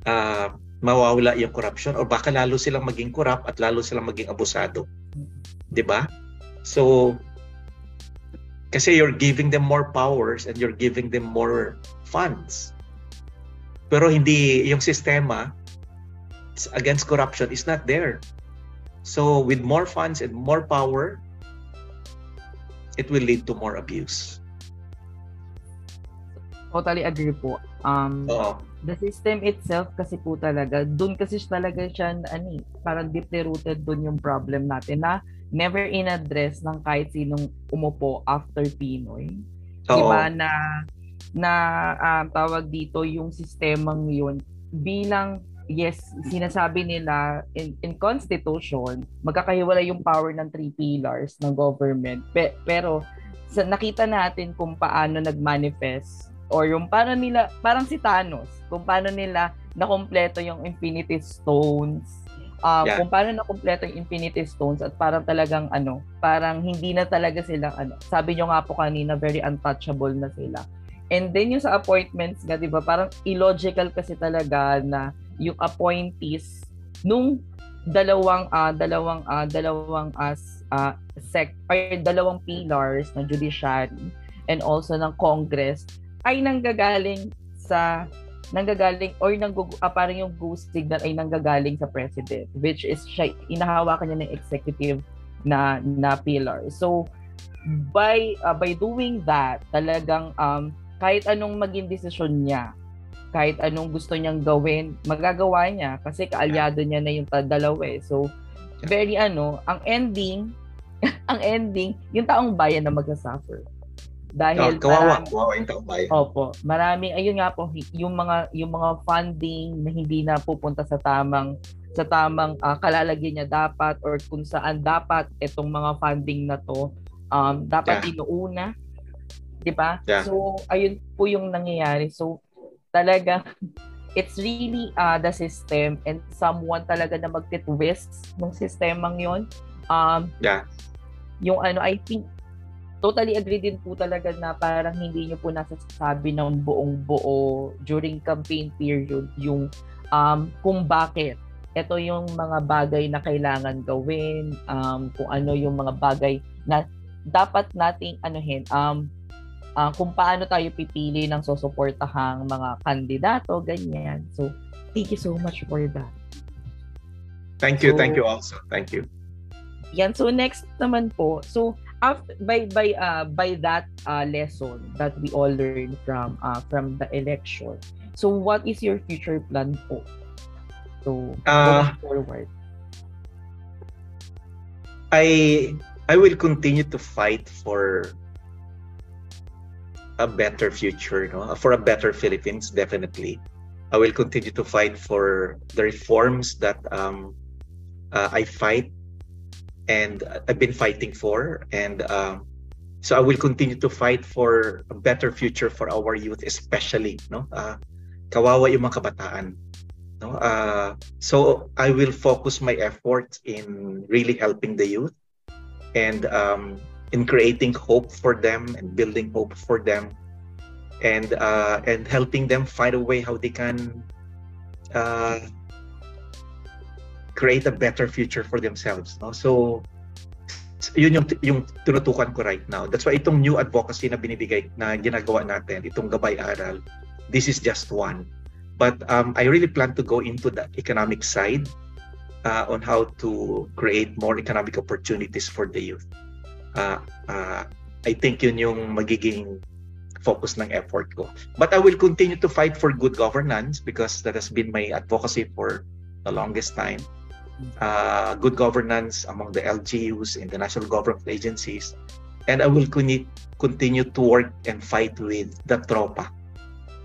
uh, 0.03 0.51
mawawala 0.83 1.39
yung 1.39 1.55
corruption 1.55 1.95
or 1.95 2.03
baka 2.03 2.27
lalo 2.27 2.59
silang 2.59 2.83
maging 2.83 3.15
corrupt 3.15 3.47
at 3.47 3.55
lalo 3.63 3.79
silang 3.79 4.03
maging 4.03 4.27
abusado. 4.27 4.83
'Di 5.71 5.83
ba? 5.87 6.07
So 6.67 7.15
kasi 8.75 8.99
you're 8.99 9.15
giving 9.15 9.47
them 9.47 9.63
more 9.63 9.95
powers 9.95 10.43
and 10.43 10.59
you're 10.59 10.75
giving 10.75 11.07
them 11.07 11.23
more 11.23 11.79
funds. 12.03 12.75
Pero 13.87 14.11
hindi 14.11 14.67
yung 14.67 14.83
sistema 14.83 15.55
against 16.75 17.07
corruption 17.07 17.47
is 17.51 17.63
not 17.63 17.87
there. 17.87 18.19
So 19.03 19.39
with 19.39 19.63
more 19.63 19.87
funds 19.87 20.19
and 20.19 20.35
more 20.35 20.63
power, 20.67 21.17
it 22.99 23.07
will 23.07 23.23
lead 23.23 23.47
to 23.47 23.55
more 23.55 23.79
abuse. 23.79 24.39
Totally 26.69 27.03
agree 27.05 27.33
po. 27.33 27.57
Um, 27.81 28.29
Oo. 28.29 28.61
The 28.85 28.95
system 28.95 29.43
itself 29.43 29.91
kasi 29.99 30.15
po 30.21 30.39
talaga, 30.39 30.87
doon 30.87 31.19
kasi 31.19 31.35
talaga 31.43 31.83
siya, 31.91 32.15
ano, 32.31 32.47
eh, 32.55 32.61
parang 32.79 33.11
deeply 33.11 33.43
rooted 33.43 33.83
doon 33.83 34.07
yung 34.07 34.19
problem 34.21 34.71
natin 34.71 35.03
na 35.03 35.19
never 35.51 35.83
in-address 35.89 36.61
ng 36.63 36.79
kahit 36.85 37.11
sinong 37.11 37.49
umupo 37.73 38.21
after 38.23 38.63
Pinoy. 38.77 39.35
Oo. 39.89 39.97
Diba 39.97 40.29
na 40.31 40.49
na 41.29 41.51
um, 41.99 42.25
tawag 42.33 42.65
dito 42.73 43.05
yung 43.05 43.29
sistemang 43.29 44.09
yun 44.09 44.41
bilang 44.73 45.45
yes, 45.69 46.01
sinasabi 46.33 46.81
nila 46.81 47.45
in, 47.53 47.77
in 47.85 47.93
constitution, 47.93 49.05
magkakahiwalay 49.21 49.93
yung 49.93 50.01
power 50.01 50.33
ng 50.33 50.49
three 50.49 50.73
pillars 50.73 51.37
ng 51.37 51.53
government. 51.53 52.25
Pe, 52.33 52.57
pero 52.65 53.05
sa, 53.45 53.61
nakita 53.61 54.09
natin 54.09 54.57
kung 54.57 54.73
paano 54.73 55.21
nag-manifest 55.21 56.28
or 56.49 56.65
yung 56.65 56.89
paano 56.89 57.13
nila, 57.13 57.53
parang 57.61 57.85
si 57.85 58.01
Thanos, 58.01 58.49
kung 58.67 58.81
paano 58.85 59.13
nila 59.13 59.53
nakompleto 59.77 60.41
yung 60.41 60.65
Infinity 60.65 61.21
Stones, 61.21 62.25
uh, 62.65 62.83
yeah. 62.83 62.97
kung 62.99 63.09
paano 63.09 63.37
nakompleto 63.37 63.85
yung 63.85 64.05
Infinity 64.05 64.43
Stones 64.45 64.81
at 64.81 64.93
parang 64.97 65.23
talagang 65.23 65.69
ano, 65.71 66.01
parang 66.19 66.65
hindi 66.65 66.91
na 66.91 67.05
talaga 67.05 67.45
sila 67.45 67.71
ano, 67.77 67.95
sabi 68.09 68.35
nyo 68.35 68.49
nga 68.49 68.65
po 68.65 68.75
kanina, 68.75 69.15
very 69.15 69.39
untouchable 69.39 70.11
na 70.11 70.29
sila. 70.33 70.65
And 71.09 71.33
then 71.33 71.49
yung 71.49 71.65
sa 71.65 71.81
appointments 71.81 72.45
nga, 72.45 72.53
'di 72.53 72.69
ba? 72.69 72.85
Parang 72.85 73.09
illogical 73.25 73.89
kasi 73.89 74.13
talaga 74.13 74.77
na 74.85 75.09
yung 75.41 75.57
appointees 75.57 76.61
nung 77.01 77.41
dalawang 77.89 78.45
uh, 78.53 78.69
dalawang 78.69 79.25
uh, 79.25 79.49
dalawang 79.49 80.13
as 80.21 80.61
uh, 80.69 80.93
sec 81.17 81.57
or 81.65 81.97
dalawang 82.05 82.37
pillars 82.45 83.09
ng 83.17 83.25
judiciary 83.25 84.13
and 84.45 84.61
also 84.61 84.93
ng 84.93 85.09
Congress 85.17 85.89
ay 86.27 86.43
nanggagaling 86.43 87.31
sa 87.55 88.09
nanggagaling 88.49 89.13
or 89.21 89.31
nang 89.37 89.53
uh, 89.53 89.91
parang 89.93 90.17
yung 90.17 90.33
ghost 90.41 90.73
signal 90.73 90.97
ay 91.05 91.13
nanggagaling 91.13 91.77
sa 91.77 91.85
president 91.85 92.49
which 92.57 92.81
is 92.81 93.05
siya 93.05 93.29
inahawakan 93.47 94.09
niya 94.09 94.17
ng 94.25 94.33
executive 94.33 94.99
na 95.45 95.77
na 95.85 96.17
pillar. 96.17 96.65
So 96.73 97.05
by 97.93 98.33
uh, 98.41 98.57
by 98.57 98.73
doing 98.73 99.21
that 99.29 99.61
talagang 99.69 100.33
um 100.41 100.73
kahit 100.97 101.29
anong 101.29 101.61
maging 101.61 101.87
desisyon 101.87 102.43
niya 102.43 102.73
kahit 103.29 103.61
anong 103.61 103.93
gusto 103.93 104.17
niyang 104.17 104.41
gawin, 104.41 104.97
magagawa 105.05 105.69
niya 105.69 106.01
kasi 106.01 106.25
kaalyado 106.25 106.81
niya 106.81 107.01
na 107.01 107.13
yung 107.13 107.29
dalawa 107.29 107.81
eh. 107.85 108.01
So, 108.01 108.25
very 108.85 109.21
ano, 109.21 109.61
ang 109.69 109.79
ending, 109.85 110.49
ang 111.31 111.39
ending, 111.41 111.93
yung 112.09 112.25
taong 112.25 112.57
bayan 112.57 112.89
na 112.89 112.93
magsa-suffer. 112.93 113.61
Dahil 114.29 114.77
oh, 114.77 114.81
kawawa, 114.81 115.01
marami, 115.01 115.25
kawawa 115.33 115.51
yung 115.57 115.67
taong 115.67 115.87
bayan. 115.89 116.09
Opo, 116.13 116.43
maraming 116.61 117.13
ayun 117.17 117.37
nga 117.41 117.49
po 117.49 117.73
yung 117.97 118.13
mga 118.13 118.53
yung 118.53 118.71
mga 118.73 118.89
funding 119.01 119.67
na 119.81 119.89
hindi 119.89 120.19
na 120.21 120.37
pupunta 120.37 120.85
sa 120.85 121.01
tamang 121.01 121.57
sa 121.97 122.05
tamang 122.05 122.53
uh, 122.61 122.77
kalalagyan 122.77 123.41
niya 123.41 123.47
dapat 123.49 123.97
or 124.05 124.21
kung 124.29 124.45
saan 124.45 124.85
dapat 124.85 125.25
itong 125.41 125.73
mga 125.73 125.97
funding 125.97 126.45
na 126.45 126.61
to 126.61 126.93
um 127.33 127.65
dapat 127.65 128.05
yeah. 128.05 128.09
inuuna 128.13 128.65
'di 129.65 129.73
ba? 129.73 129.99
Yeah. 130.05 130.23
So 130.23 130.61
ayun 130.69 131.01
po 131.17 131.25
yung 131.25 131.49
nangyayari. 131.49 132.13
So 132.13 132.39
talaga 132.93 133.41
it's 134.17 134.37
really 134.37 134.93
uh, 134.97 135.17
the 135.17 135.33
system 135.33 135.97
and 136.05 136.21
someone 136.33 136.85
talaga 136.85 137.17
na 137.17 137.29
magtitwist 137.29 138.33
ng 138.41 138.49
sistemang 138.53 139.21
yon 139.21 139.41
um 139.89 140.29
yeah 140.41 140.65
yung 141.39 141.61
ano 141.61 141.79
I 141.79 142.01
think 142.03 142.25
totally 142.99 143.35
agree 143.39 143.63
din 143.63 143.79
po 143.79 143.95
talaga 143.95 144.31
na 144.35 144.55
parang 144.55 144.95
hindi 144.95 145.31
niyo 145.31 145.37
po 145.39 145.51
nasasabi 145.51 146.35
ng 146.35 146.63
buong 146.67 147.03
buo 147.07 147.71
during 147.87 148.19
campaign 148.23 148.71
period 148.75 149.27
yung 149.39 149.71
um 150.11 150.51
kung 150.63 150.83
bakit 150.83 151.39
ito 151.77 151.95
yung 152.01 152.27
mga 152.35 152.65
bagay 152.65 153.07
na 153.07 153.23
kailangan 153.23 153.83
gawin 153.87 154.51
um 154.67 155.07
kung 155.15 155.31
ano 155.31 155.55
yung 155.55 155.79
mga 155.79 155.95
bagay 155.95 156.43
na 156.67 156.83
dapat 157.23 157.67
nating 157.71 158.19
anuhin 158.23 158.67
um 158.71 159.07
uh, 159.79 159.91
kung 159.95 160.11
paano 160.11 160.43
tayo 160.43 160.67
pipili 160.75 161.23
ng 161.29 161.39
susuportahang 161.39 162.43
mga 162.47 162.69
kandidato, 162.83 163.63
ganyan. 163.63 164.25
So, 164.35 164.51
thank 164.91 165.11
you 165.13 165.19
so 165.19 165.39
much 165.39 165.63
for 165.71 165.79
that. 165.95 166.11
Thank 167.59 167.83
you, 167.83 167.95
so, 167.95 167.97
thank 167.99 168.15
you 168.15 168.25
also. 168.27 168.59
Thank 168.67 168.91
you. 168.91 169.07
Yan, 169.95 170.13
so 170.13 170.29
next 170.29 170.69
naman 170.77 171.11
po, 171.15 171.41
so 171.43 171.75
after 172.01 172.35
by 172.41 172.65
by 172.71 172.93
uh 172.95 173.25
by 173.25 173.55
that 173.59 173.87
uh, 174.07 174.25
lesson 174.25 174.93
that 174.97 175.13
we 175.19 175.29
all 175.31 175.51
learned 175.51 175.97
from 176.05 176.37
uh 176.41 176.61
from 176.69 176.97
the 176.97 177.07
election. 177.15 177.77
So 178.15 178.27
what 178.29 178.67
is 178.67 178.83
your 178.83 178.99
future 179.07 179.39
plan 179.51 179.79
po? 179.87 180.03
So 181.03 181.35
uh, 181.45 181.95
forward. 182.01 182.47
I 185.11 185.75
I 186.09 186.17
will 186.17 186.35
continue 186.35 186.83
to 186.83 186.99
fight 186.99 187.47
for 187.47 188.11
a 190.19 190.27
better 190.27 190.69
future, 190.69 191.31
no? 191.31 191.55
for 191.55 191.71
a 191.71 191.77
better 191.77 192.11
Philippines, 192.11 192.69
definitely. 192.69 193.39
I 193.91 193.97
will 193.97 194.11
continue 194.11 194.51
to 194.51 194.63
fight 194.63 194.97
for 194.97 195.57
the 195.73 195.83
reforms 195.83 196.59
that 196.59 196.77
um, 196.91 197.33
uh, 198.11 198.29
I 198.31 198.43
fight 198.43 198.91
and 199.89 200.23
I've 200.47 200.61
been 200.61 200.71
fighting 200.71 201.11
for. 201.11 201.65
And 201.73 202.05
um, 202.07 202.45
so 203.01 203.17
I 203.17 203.19
will 203.19 203.35
continue 203.35 203.75
to 203.75 203.89
fight 203.89 204.23
for 204.23 204.85
a 204.89 204.95
better 204.95 205.33
future 205.33 205.69
for 205.69 205.91
our 205.91 206.15
youth, 206.15 206.45
especially. 206.45 207.19
No, 207.33 207.49
uh, 207.51 207.75
kawawa 208.29 208.71
yung 208.71 208.85
mga 208.85 209.01
kabataan. 209.01 209.57
No, 210.21 210.37
uh, 210.37 210.95
so 211.17 211.71
I 211.75 211.89
will 211.89 212.11
focus 212.11 212.61
my 212.61 212.77
efforts 212.77 213.41
in 213.43 214.05
really 214.07 214.37
helping 214.37 214.75
the 214.75 214.85
youth 214.85 215.15
and 215.95 216.27
um, 216.27 216.77
in 217.11 217.25
creating 217.25 217.73
hope 217.73 218.11
for 218.11 218.35
them 218.35 218.75
and 218.77 218.95
building 218.95 219.33
hope 219.33 219.57
for 219.57 219.79
them 219.79 220.13
and 221.01 221.33
uh, 221.33 221.81
and 221.87 222.05
helping 222.05 222.47
them 222.47 222.67
find 222.67 222.93
a 222.93 222.99
way 222.99 223.21
how 223.23 223.39
they 223.39 223.49
can 223.49 224.03
uh, 224.93 225.39
create 227.39 227.63
a 227.63 227.71
better 227.71 228.11
future 228.11 228.43
for 228.43 228.59
themselves 228.59 229.15
no? 229.23 229.31
So 229.31 229.79
yun 230.95 231.15
yung 231.15 231.25
yung 231.43 231.59
tinutukan 231.87 232.35
ko 232.35 232.43
right 232.43 232.63
now. 232.71 232.87
That's 232.87 233.03
why 233.03 233.15
itong 233.15 233.43
new 233.43 233.59
advocacy 233.59 234.11
na 234.11 234.19
binibigay 234.19 234.71
na 234.79 234.95
ginagawa 234.95 235.43
natin 235.43 235.83
itong 235.87 236.07
gabay 236.11 236.39
aral 236.39 236.83
this 237.31 237.47
is 237.47 237.59
just 237.59 237.91
one. 237.91 238.25
But 238.79 239.03
um, 239.11 239.35
I 239.35 239.45
really 239.45 239.67
plan 239.67 239.93
to 239.95 240.03
go 240.03 240.19
into 240.19 240.49
the 240.49 240.71
economic 240.79 241.23
side 241.23 241.67
uh, 242.45 242.65
on 242.67 242.81
how 242.81 243.11
to 243.19 243.69
create 243.75 244.15
more 244.19 244.39
economic 244.39 244.77
opportunities 244.77 245.47
for 245.47 245.67
the 245.67 245.83
youth. 245.83 246.07
Uh, 246.75 246.99
uh, 247.27 247.63
I 248.07 248.13
think 248.13 248.41
yun 248.41 248.57
yung 248.57 248.95
magiging 248.95 249.59
focus 250.23 250.55
ng 250.55 250.71
effort 250.71 251.11
ko. 251.15 251.27
But 251.59 251.75
I 251.75 251.79
will 251.79 251.95
continue 251.95 252.39
to 252.39 252.47
fight 252.47 252.79
for 252.79 252.91
good 252.95 253.15
governance 253.19 253.79
because 253.83 254.23
that 254.23 254.35
has 254.35 254.47
been 254.47 254.71
my 254.71 254.87
advocacy 254.95 255.51
for 255.55 255.83
the 256.23 256.31
longest 256.31 256.75
time 256.75 257.03
uh, 257.81 258.35
good 258.35 258.55
governance 258.55 259.25
among 259.25 259.51
the 259.51 259.61
LGUs 259.61 260.39
and 260.39 260.49
the 260.49 260.57
national 260.57 260.87
government 260.87 261.27
agencies. 261.27 261.95
And 262.47 262.61
I 262.61 262.67
will 262.67 262.87
continue 262.87 264.03
to 264.03 264.21
work 264.21 264.51
and 264.65 264.83
fight 264.83 265.19
with 265.19 265.53
the 265.67 265.77
tropa. 265.85 266.31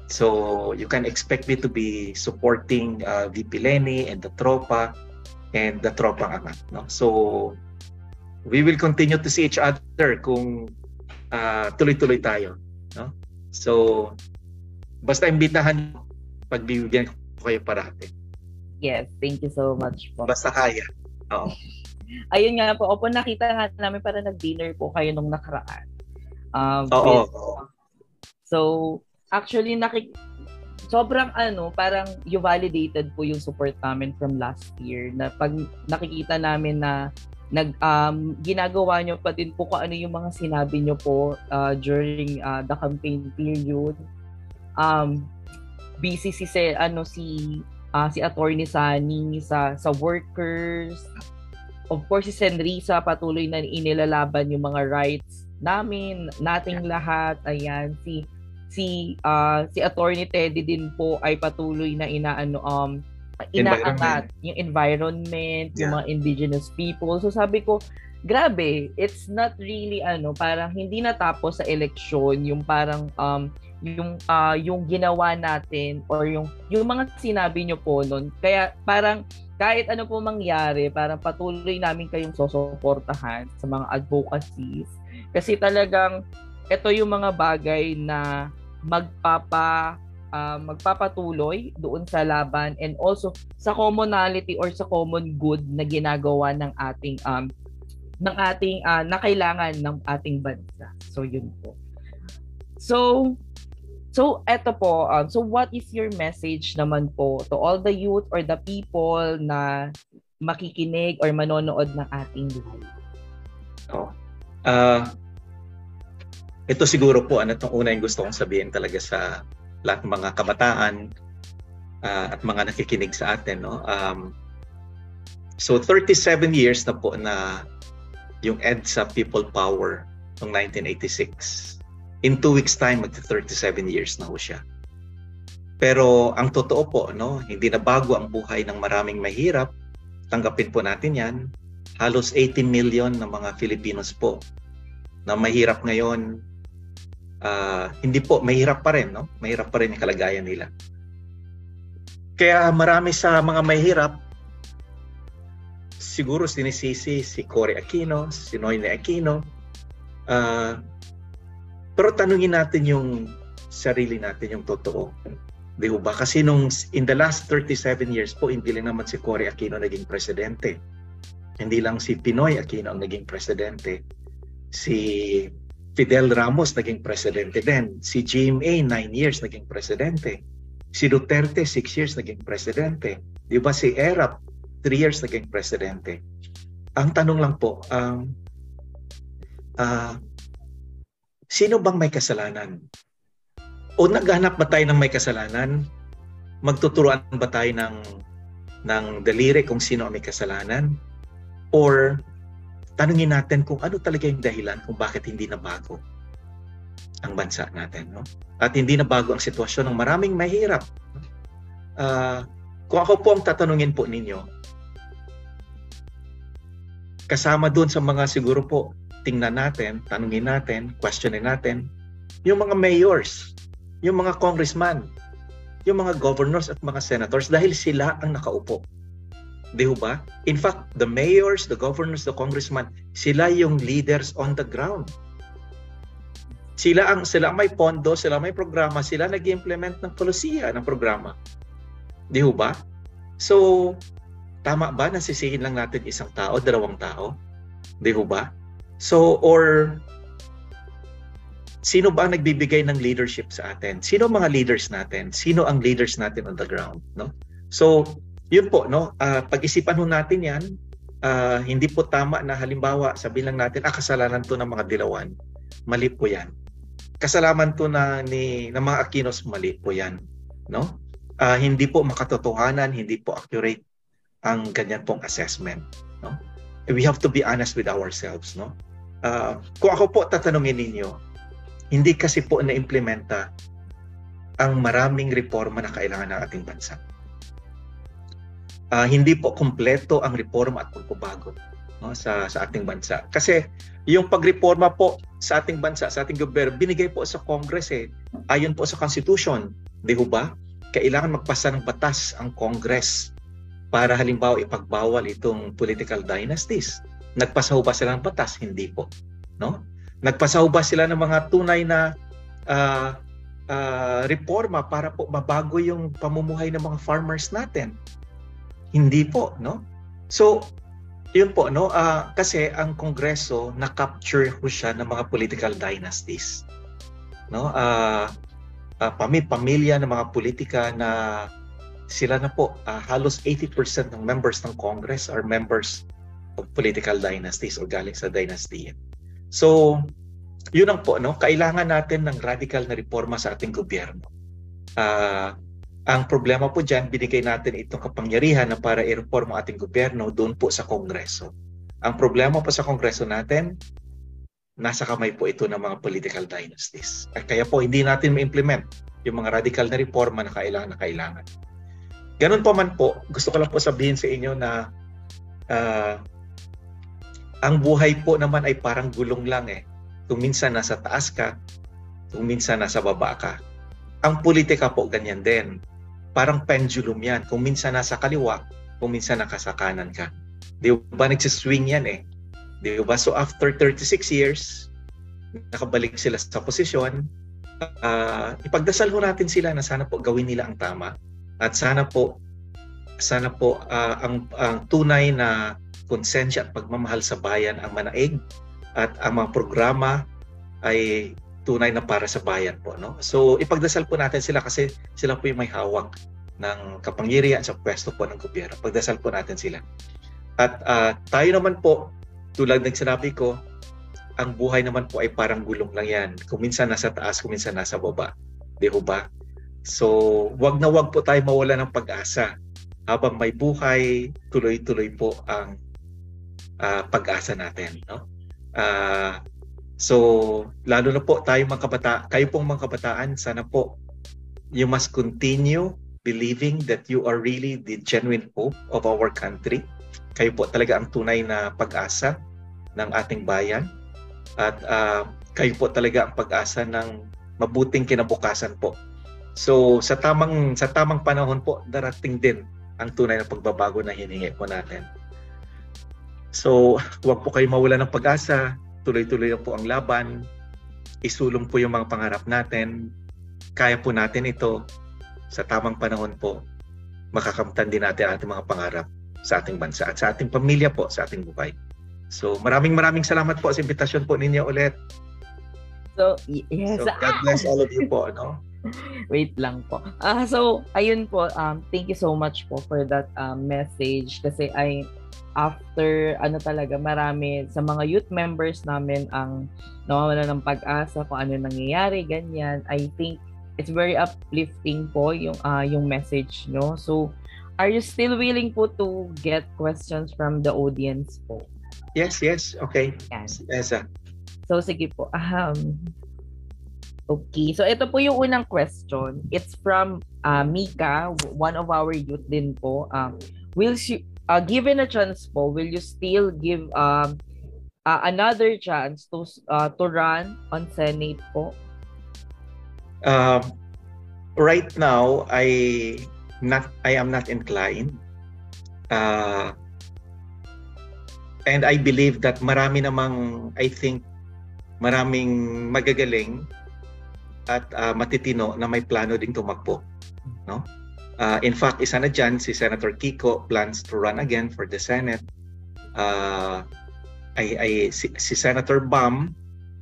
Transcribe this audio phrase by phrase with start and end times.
[0.08, 4.94] So you can expect me to be supporting uh, VP Lenny and the tropa
[5.52, 6.58] and the tropa angat.
[6.72, 6.84] No?
[6.88, 7.56] So
[8.44, 10.70] we will continue to see each other kung
[11.32, 12.56] uh, tuloy-tuloy tayo.
[12.96, 13.12] No?
[13.50, 14.12] So
[15.04, 15.96] basta imbitahan
[16.48, 17.08] pagbibigyan
[17.40, 18.23] ko kayo parati.
[18.82, 20.26] Yes, thank you so much po.
[20.26, 20.84] Basta kaya.
[21.32, 21.50] Oo.
[22.34, 25.86] Ayun nga po, opo, nakita nga namin para nag-dinner po kayo nung nakaraan.
[26.54, 27.04] Um, Oo.
[27.04, 27.30] With,
[28.44, 28.58] so,
[29.32, 30.14] actually, nakik
[30.92, 35.50] sobrang ano, parang you validated po yung support namin from last year na pag
[35.88, 37.10] nakikita namin na
[37.50, 41.72] nag um, ginagawa nyo pa din po kung ano yung mga sinabi nyo po uh,
[41.76, 43.96] during uh, the campaign period.
[44.74, 45.26] Um,
[46.02, 47.58] busy si ano si
[47.94, 50.98] uh, si Attorney Sani sa sa workers.
[51.88, 57.38] Of course, si Senrisa patuloy na inilalaban yung mga rights namin, nating lahat.
[57.46, 58.26] Ayan, si
[58.74, 62.98] si uh, si Attorney Teddy din po ay patuloy na inaano um
[63.54, 65.78] inaangat yung environment, yeah.
[65.78, 67.18] yung mga indigenous people.
[67.22, 67.78] So sabi ko,
[68.26, 73.52] grabe, it's not really ano, parang hindi natapos sa eleksyon yung parang um
[73.84, 78.32] yung uh, yung ginawa natin or yung yung mga sinabi nyo po noon.
[78.40, 79.28] Kaya parang
[79.60, 84.88] kahit ano po mangyari, parang patuloy namin kayong susuportahan sa mga advocacies.
[85.30, 86.24] Kasi talagang
[86.72, 88.48] ito yung mga bagay na
[88.80, 90.00] magpapa
[90.32, 96.50] uh, magpapatuloy doon sa laban and also sa commonality or sa common good na ginagawa
[96.56, 97.46] ng ating um
[98.18, 100.90] ng ating uh, na kailangan ng ating bansa.
[101.12, 101.76] So yun po.
[102.78, 102.98] So
[104.14, 108.30] So, eto po, um, so what is your message naman po to all the youth
[108.30, 109.90] or the people na
[110.38, 112.94] makikinig or manonood ng ating live?
[113.90, 114.14] Oh.
[114.62, 115.02] Uh,
[116.70, 119.42] ito siguro po, ano itong una yung gusto kong sabihin talaga sa
[119.82, 120.94] lahat ng mga kabataan
[122.06, 123.66] uh, at mga nakikinig sa atin.
[123.66, 123.82] No?
[123.82, 124.30] Um,
[125.58, 127.66] so, 37 years na po na
[128.46, 130.06] yung EDSA People Power
[130.38, 131.73] noong 1986
[132.24, 134.64] in two weeks time, magti-37 years na ho siya.
[135.76, 139.76] Pero ang totoo po, no, hindi na bago ang buhay ng maraming mahirap.
[140.32, 141.36] Tanggapin po natin yan.
[142.00, 144.40] Halos 18 million ng mga Filipinos po
[145.28, 146.40] na mahirap ngayon.
[147.44, 149.12] Uh, hindi po, mahirap pa rin.
[149.12, 149.28] No?
[149.44, 150.72] Mahirap pa rin yung kalagayan nila.
[152.40, 154.12] Kaya marami sa mga mahirap,
[156.00, 159.44] siguro sinisisi si Cory Aquino, si Noyne Aquino,
[160.26, 160.72] uh,
[161.94, 163.08] pero tanungin natin yung
[163.70, 165.14] sarili natin yung totoo.
[165.74, 166.14] Di ba?
[166.14, 170.06] Kasi nung in the last 37 years po, hindi lang naman si Cory Aquino naging
[170.06, 170.78] presidente.
[171.58, 174.02] Hindi lang si Pinoy Aquino ang naging presidente.
[174.70, 174.94] Si
[175.94, 178.02] Fidel Ramos naging presidente din.
[178.02, 180.42] Si GMA, 9 years naging presidente.
[180.94, 183.22] Si Duterte, 6 years naging presidente.
[183.46, 184.42] Di ba si Erap,
[184.82, 186.22] 3 years naging presidente.
[186.94, 188.30] Ang tanong lang po, um,
[189.78, 190.14] uh,
[191.54, 192.82] sino bang may kasalanan?
[193.94, 195.86] O naghanap ba tayo ng may kasalanan?
[196.66, 197.96] Magtuturuan ba tayo ng,
[198.82, 200.98] ng daliri kung sino ang may kasalanan?
[201.70, 202.18] Or
[202.98, 206.02] tanungin natin kung ano talaga yung dahilan kung bakit hindi na bago
[207.22, 208.10] ang bansa natin.
[208.10, 208.26] No?
[208.58, 210.82] At hindi na bago ang sitwasyon ng maraming mahirap.
[211.94, 212.42] Uh,
[212.90, 214.42] kung ako po ang tatanungin po ninyo,
[217.30, 218.90] kasama doon sa mga siguro po
[219.24, 221.88] tingnan natin, tanungin natin, questionin natin,
[222.44, 223.56] yung mga mayors,
[224.04, 225.08] yung mga congressman,
[225.88, 228.84] yung mga governors at mga senators dahil sila ang nakaupo.
[229.74, 230.22] Di ba?
[230.46, 235.10] In fact, the mayors, the governors, the congressmen, sila yung leaders on the ground.
[236.78, 241.34] Sila ang sila may pondo, sila may programa, sila nag-implement ng polisiya ng programa.
[242.30, 242.74] Di ba?
[243.38, 243.94] So,
[244.62, 247.34] tama ba na sisihin lang natin isang tao, dalawang tao?
[247.98, 248.50] Di ba?
[249.04, 249.92] So, or
[251.84, 254.00] sino ba ang nagbibigay ng leadership sa atin?
[254.00, 255.28] Sino mga leaders natin?
[255.28, 257.28] Sino ang leaders natin on the ground, no?
[257.68, 258.08] So,
[258.48, 259.12] yun po, no?
[259.20, 260.64] Uh, pag-isipan ho natin 'yan.
[261.20, 265.36] Uh, hindi po tama na halimbawa, sabihin lang natin, ah, kasalanan to ng mga dilawan.
[265.84, 266.48] Mali po 'yan
[267.24, 270.20] kasalaman to na ni ng mga Aquinos mali po 'yan,
[270.68, 271.00] no?
[271.40, 273.82] Uh, hindi po makatotohanan, hindi po accurate
[274.44, 275.82] ang ganyan pong assessment,
[276.20, 276.36] no?
[276.84, 278.76] We have to be honest with ourselves, no?
[279.24, 281.08] Uh, kung ako po tatanungin ninyo,
[281.88, 283.48] hindi kasi po na-implementa
[284.60, 287.00] ang maraming reforma na kailangan ng ating bansa.
[288.92, 291.56] Uh, hindi po kumpleto ang reforma at pagbabago
[292.04, 293.24] no, sa sa ating bansa.
[293.32, 293.64] Kasi
[294.04, 298.12] yung pagreforma po sa ating bansa, sa ating gobyerno, binigay po sa Congress eh.
[298.52, 299.72] Ayon po sa Constitution,
[300.04, 300.52] di ba?
[300.92, 303.32] Kailangan magpasa ng batas ang Congress
[303.88, 307.00] para halimbawa ipagbawal itong political dynasties.
[307.34, 308.58] Nagpasa ba sila ng batas?
[308.58, 309.10] Hindi po.
[309.58, 309.82] No?
[310.22, 312.14] Nagpasa ba sila ng mga tunay na
[312.70, 313.18] uh,
[313.68, 317.94] uh, reforma para po mabago yung pamumuhay ng mga farmers natin?
[318.94, 319.82] Hindi po, no?
[320.30, 320.62] So,
[321.34, 326.62] yun po no uh, kasi ang kongreso na-capture ko siya ng mga political dynasties
[327.50, 328.30] no uh,
[329.02, 331.10] uh, pami pamilya ng mga politika na
[332.06, 336.06] sila na po uh, halos 80% ng members ng Congress are members
[336.74, 338.94] political dynasties o galing sa dynasty
[339.50, 339.98] so
[340.70, 344.26] yun ang po no kailangan natin ng radical na reforma sa ating gobyerno
[344.98, 345.54] uh,
[346.04, 350.52] ang problema po dyan, binigay natin itong kapangyarihan na para i-reform ang ating gobyerno doon
[350.52, 351.56] po sa Kongreso.
[352.04, 353.80] Ang problema po sa Kongreso natin,
[354.76, 357.24] nasa kamay po ito ng mga political dynasties.
[357.32, 358.84] Kaya po hindi natin ma-implement
[359.24, 361.44] yung mga radical na reforma na kailangan na kailangan.
[362.36, 364.92] Ganun pa man po, gusto ko lang po sabihin sa inyo na
[365.72, 366.20] uh,
[367.64, 369.88] ang buhay po naman ay parang gulong lang eh.
[370.28, 371.56] Kung minsan nasa taas ka,
[372.28, 373.56] kung minsan nasa baba ka.
[374.20, 375.80] Ang politika po ganyan din
[376.36, 377.46] parang pendulum yan.
[377.48, 378.66] Kung minsan nasa kaliwa,
[378.98, 380.28] kung minsan nakasa kanan ka.
[380.82, 382.20] Di ba nagsiswing yan eh.
[382.82, 383.16] Di ba?
[383.16, 384.90] So after 36 years,
[385.72, 387.24] nakabalik sila sa posisyon,
[388.02, 391.14] uh, ipagdasal ho natin sila na sana po gawin nila ang tama
[391.62, 392.38] at sana po
[393.18, 395.78] sana po uh, ang, ang tunay na
[396.10, 398.36] konsensya at pagmamahal sa bayan ang manaig
[398.94, 400.28] at ang mga programa
[400.84, 401.32] ay
[401.64, 402.94] tunay na para sa bayan po.
[403.00, 403.16] No?
[403.24, 406.12] So ipagdasal po natin sila kasi sila po yung may hawak
[406.60, 408.76] ng kapangyarihan sa pwesto po ng gobyerno.
[408.78, 409.82] Pagdasal po natin sila.
[410.60, 412.14] At uh, tayo naman po,
[412.54, 413.58] tulad ng sinabi ko,
[414.38, 416.30] ang buhay naman po ay parang gulong lang yan.
[416.46, 418.34] Kung minsan nasa taas, kung minsan nasa baba.
[418.78, 419.26] Di ba?
[419.84, 420.06] So,
[420.58, 422.58] wag na wag po tayo mawala ng pag-asa.
[423.04, 425.76] Habang may buhay, tuloy-tuloy po ang
[426.80, 428.00] uh, pag-asa natin.
[428.08, 428.26] No?
[428.74, 429.38] Uh,
[429.94, 430.16] So,
[430.90, 433.94] lalo na po tayo mga kabata, kayo pong mga kabataan, sana po
[434.74, 435.94] you must continue
[436.26, 439.86] believing that you are really the genuine hope of our country.
[440.34, 442.42] Kayo po talaga ang tunay na pag-asa
[442.98, 443.86] ng ating bayan.
[444.58, 447.22] At uh, kayo po talaga ang pag-asa ng
[447.62, 448.98] mabuting kinabukasan po.
[449.54, 452.66] So sa tamang sa tamang panahon po darating din
[452.98, 455.06] ang tunay na pagbabago na hiningi po natin.
[456.54, 460.26] So, huwag po kayo mawala ng pag-asa tuloy-tuloy lang po ang laban,
[461.20, 463.12] isulong po yung mga pangarap natin,
[463.76, 464.82] kaya po natin ito
[465.52, 466.64] sa tamang panahon po,
[467.36, 469.06] makakamtan din natin ating mga pangarap
[469.44, 471.70] sa ating bansa at sa ating pamilya po, sa ating buhay.
[472.32, 474.96] So maraming maraming salamat po sa invitasyon po ninyo ulit.
[476.16, 477.02] So, yes.
[477.02, 478.56] So, God bless all of you po, no?
[479.32, 480.00] Wait lang po.
[480.22, 484.40] Ah, uh, so ayun po, um thank you so much po for that um, message
[484.40, 485.04] kasi I
[485.54, 489.70] after ano talaga marami sa mga youth members namin ang
[490.10, 492.82] nawawala ng pag-asa kung ano nangyayari ganyan.
[492.90, 493.38] I think
[493.78, 497.34] it's very uplifting po yung uh, yung message no so
[497.82, 501.62] are you still willing po to get questions from the audience po?
[502.14, 502.78] Yes yes.
[502.78, 503.14] Okay.
[503.34, 503.50] Yan.
[503.70, 504.06] yes uh.
[504.66, 505.30] so sige po.
[505.34, 505.98] Um
[507.24, 509.40] Okay, so ito po yung unang question.
[509.48, 513.08] It's from uh, Mika, one of our youth din po.
[513.16, 513.40] Um,
[513.72, 517.38] will she, uh, given a chance po, will you still give um,
[518.04, 521.72] uh, another chance to uh, to run on Senate po?
[523.24, 523.72] Um,
[524.56, 526.20] right now, I
[526.60, 528.16] not I am not inclined.
[529.08, 529.72] Uh,
[531.64, 534.24] and I believe that marami namang, I think,
[535.00, 536.68] maraming magagaling
[537.68, 540.04] at uh, matitino na may plano ding tumakbo.
[540.68, 540.84] No?
[541.38, 544.98] Uh, in fact, isa na dyan, si Senator Kiko plans to run again for the
[544.98, 545.42] Senate.
[546.14, 546.86] Uh,
[547.58, 549.54] ay, ay, si, si Senator Bam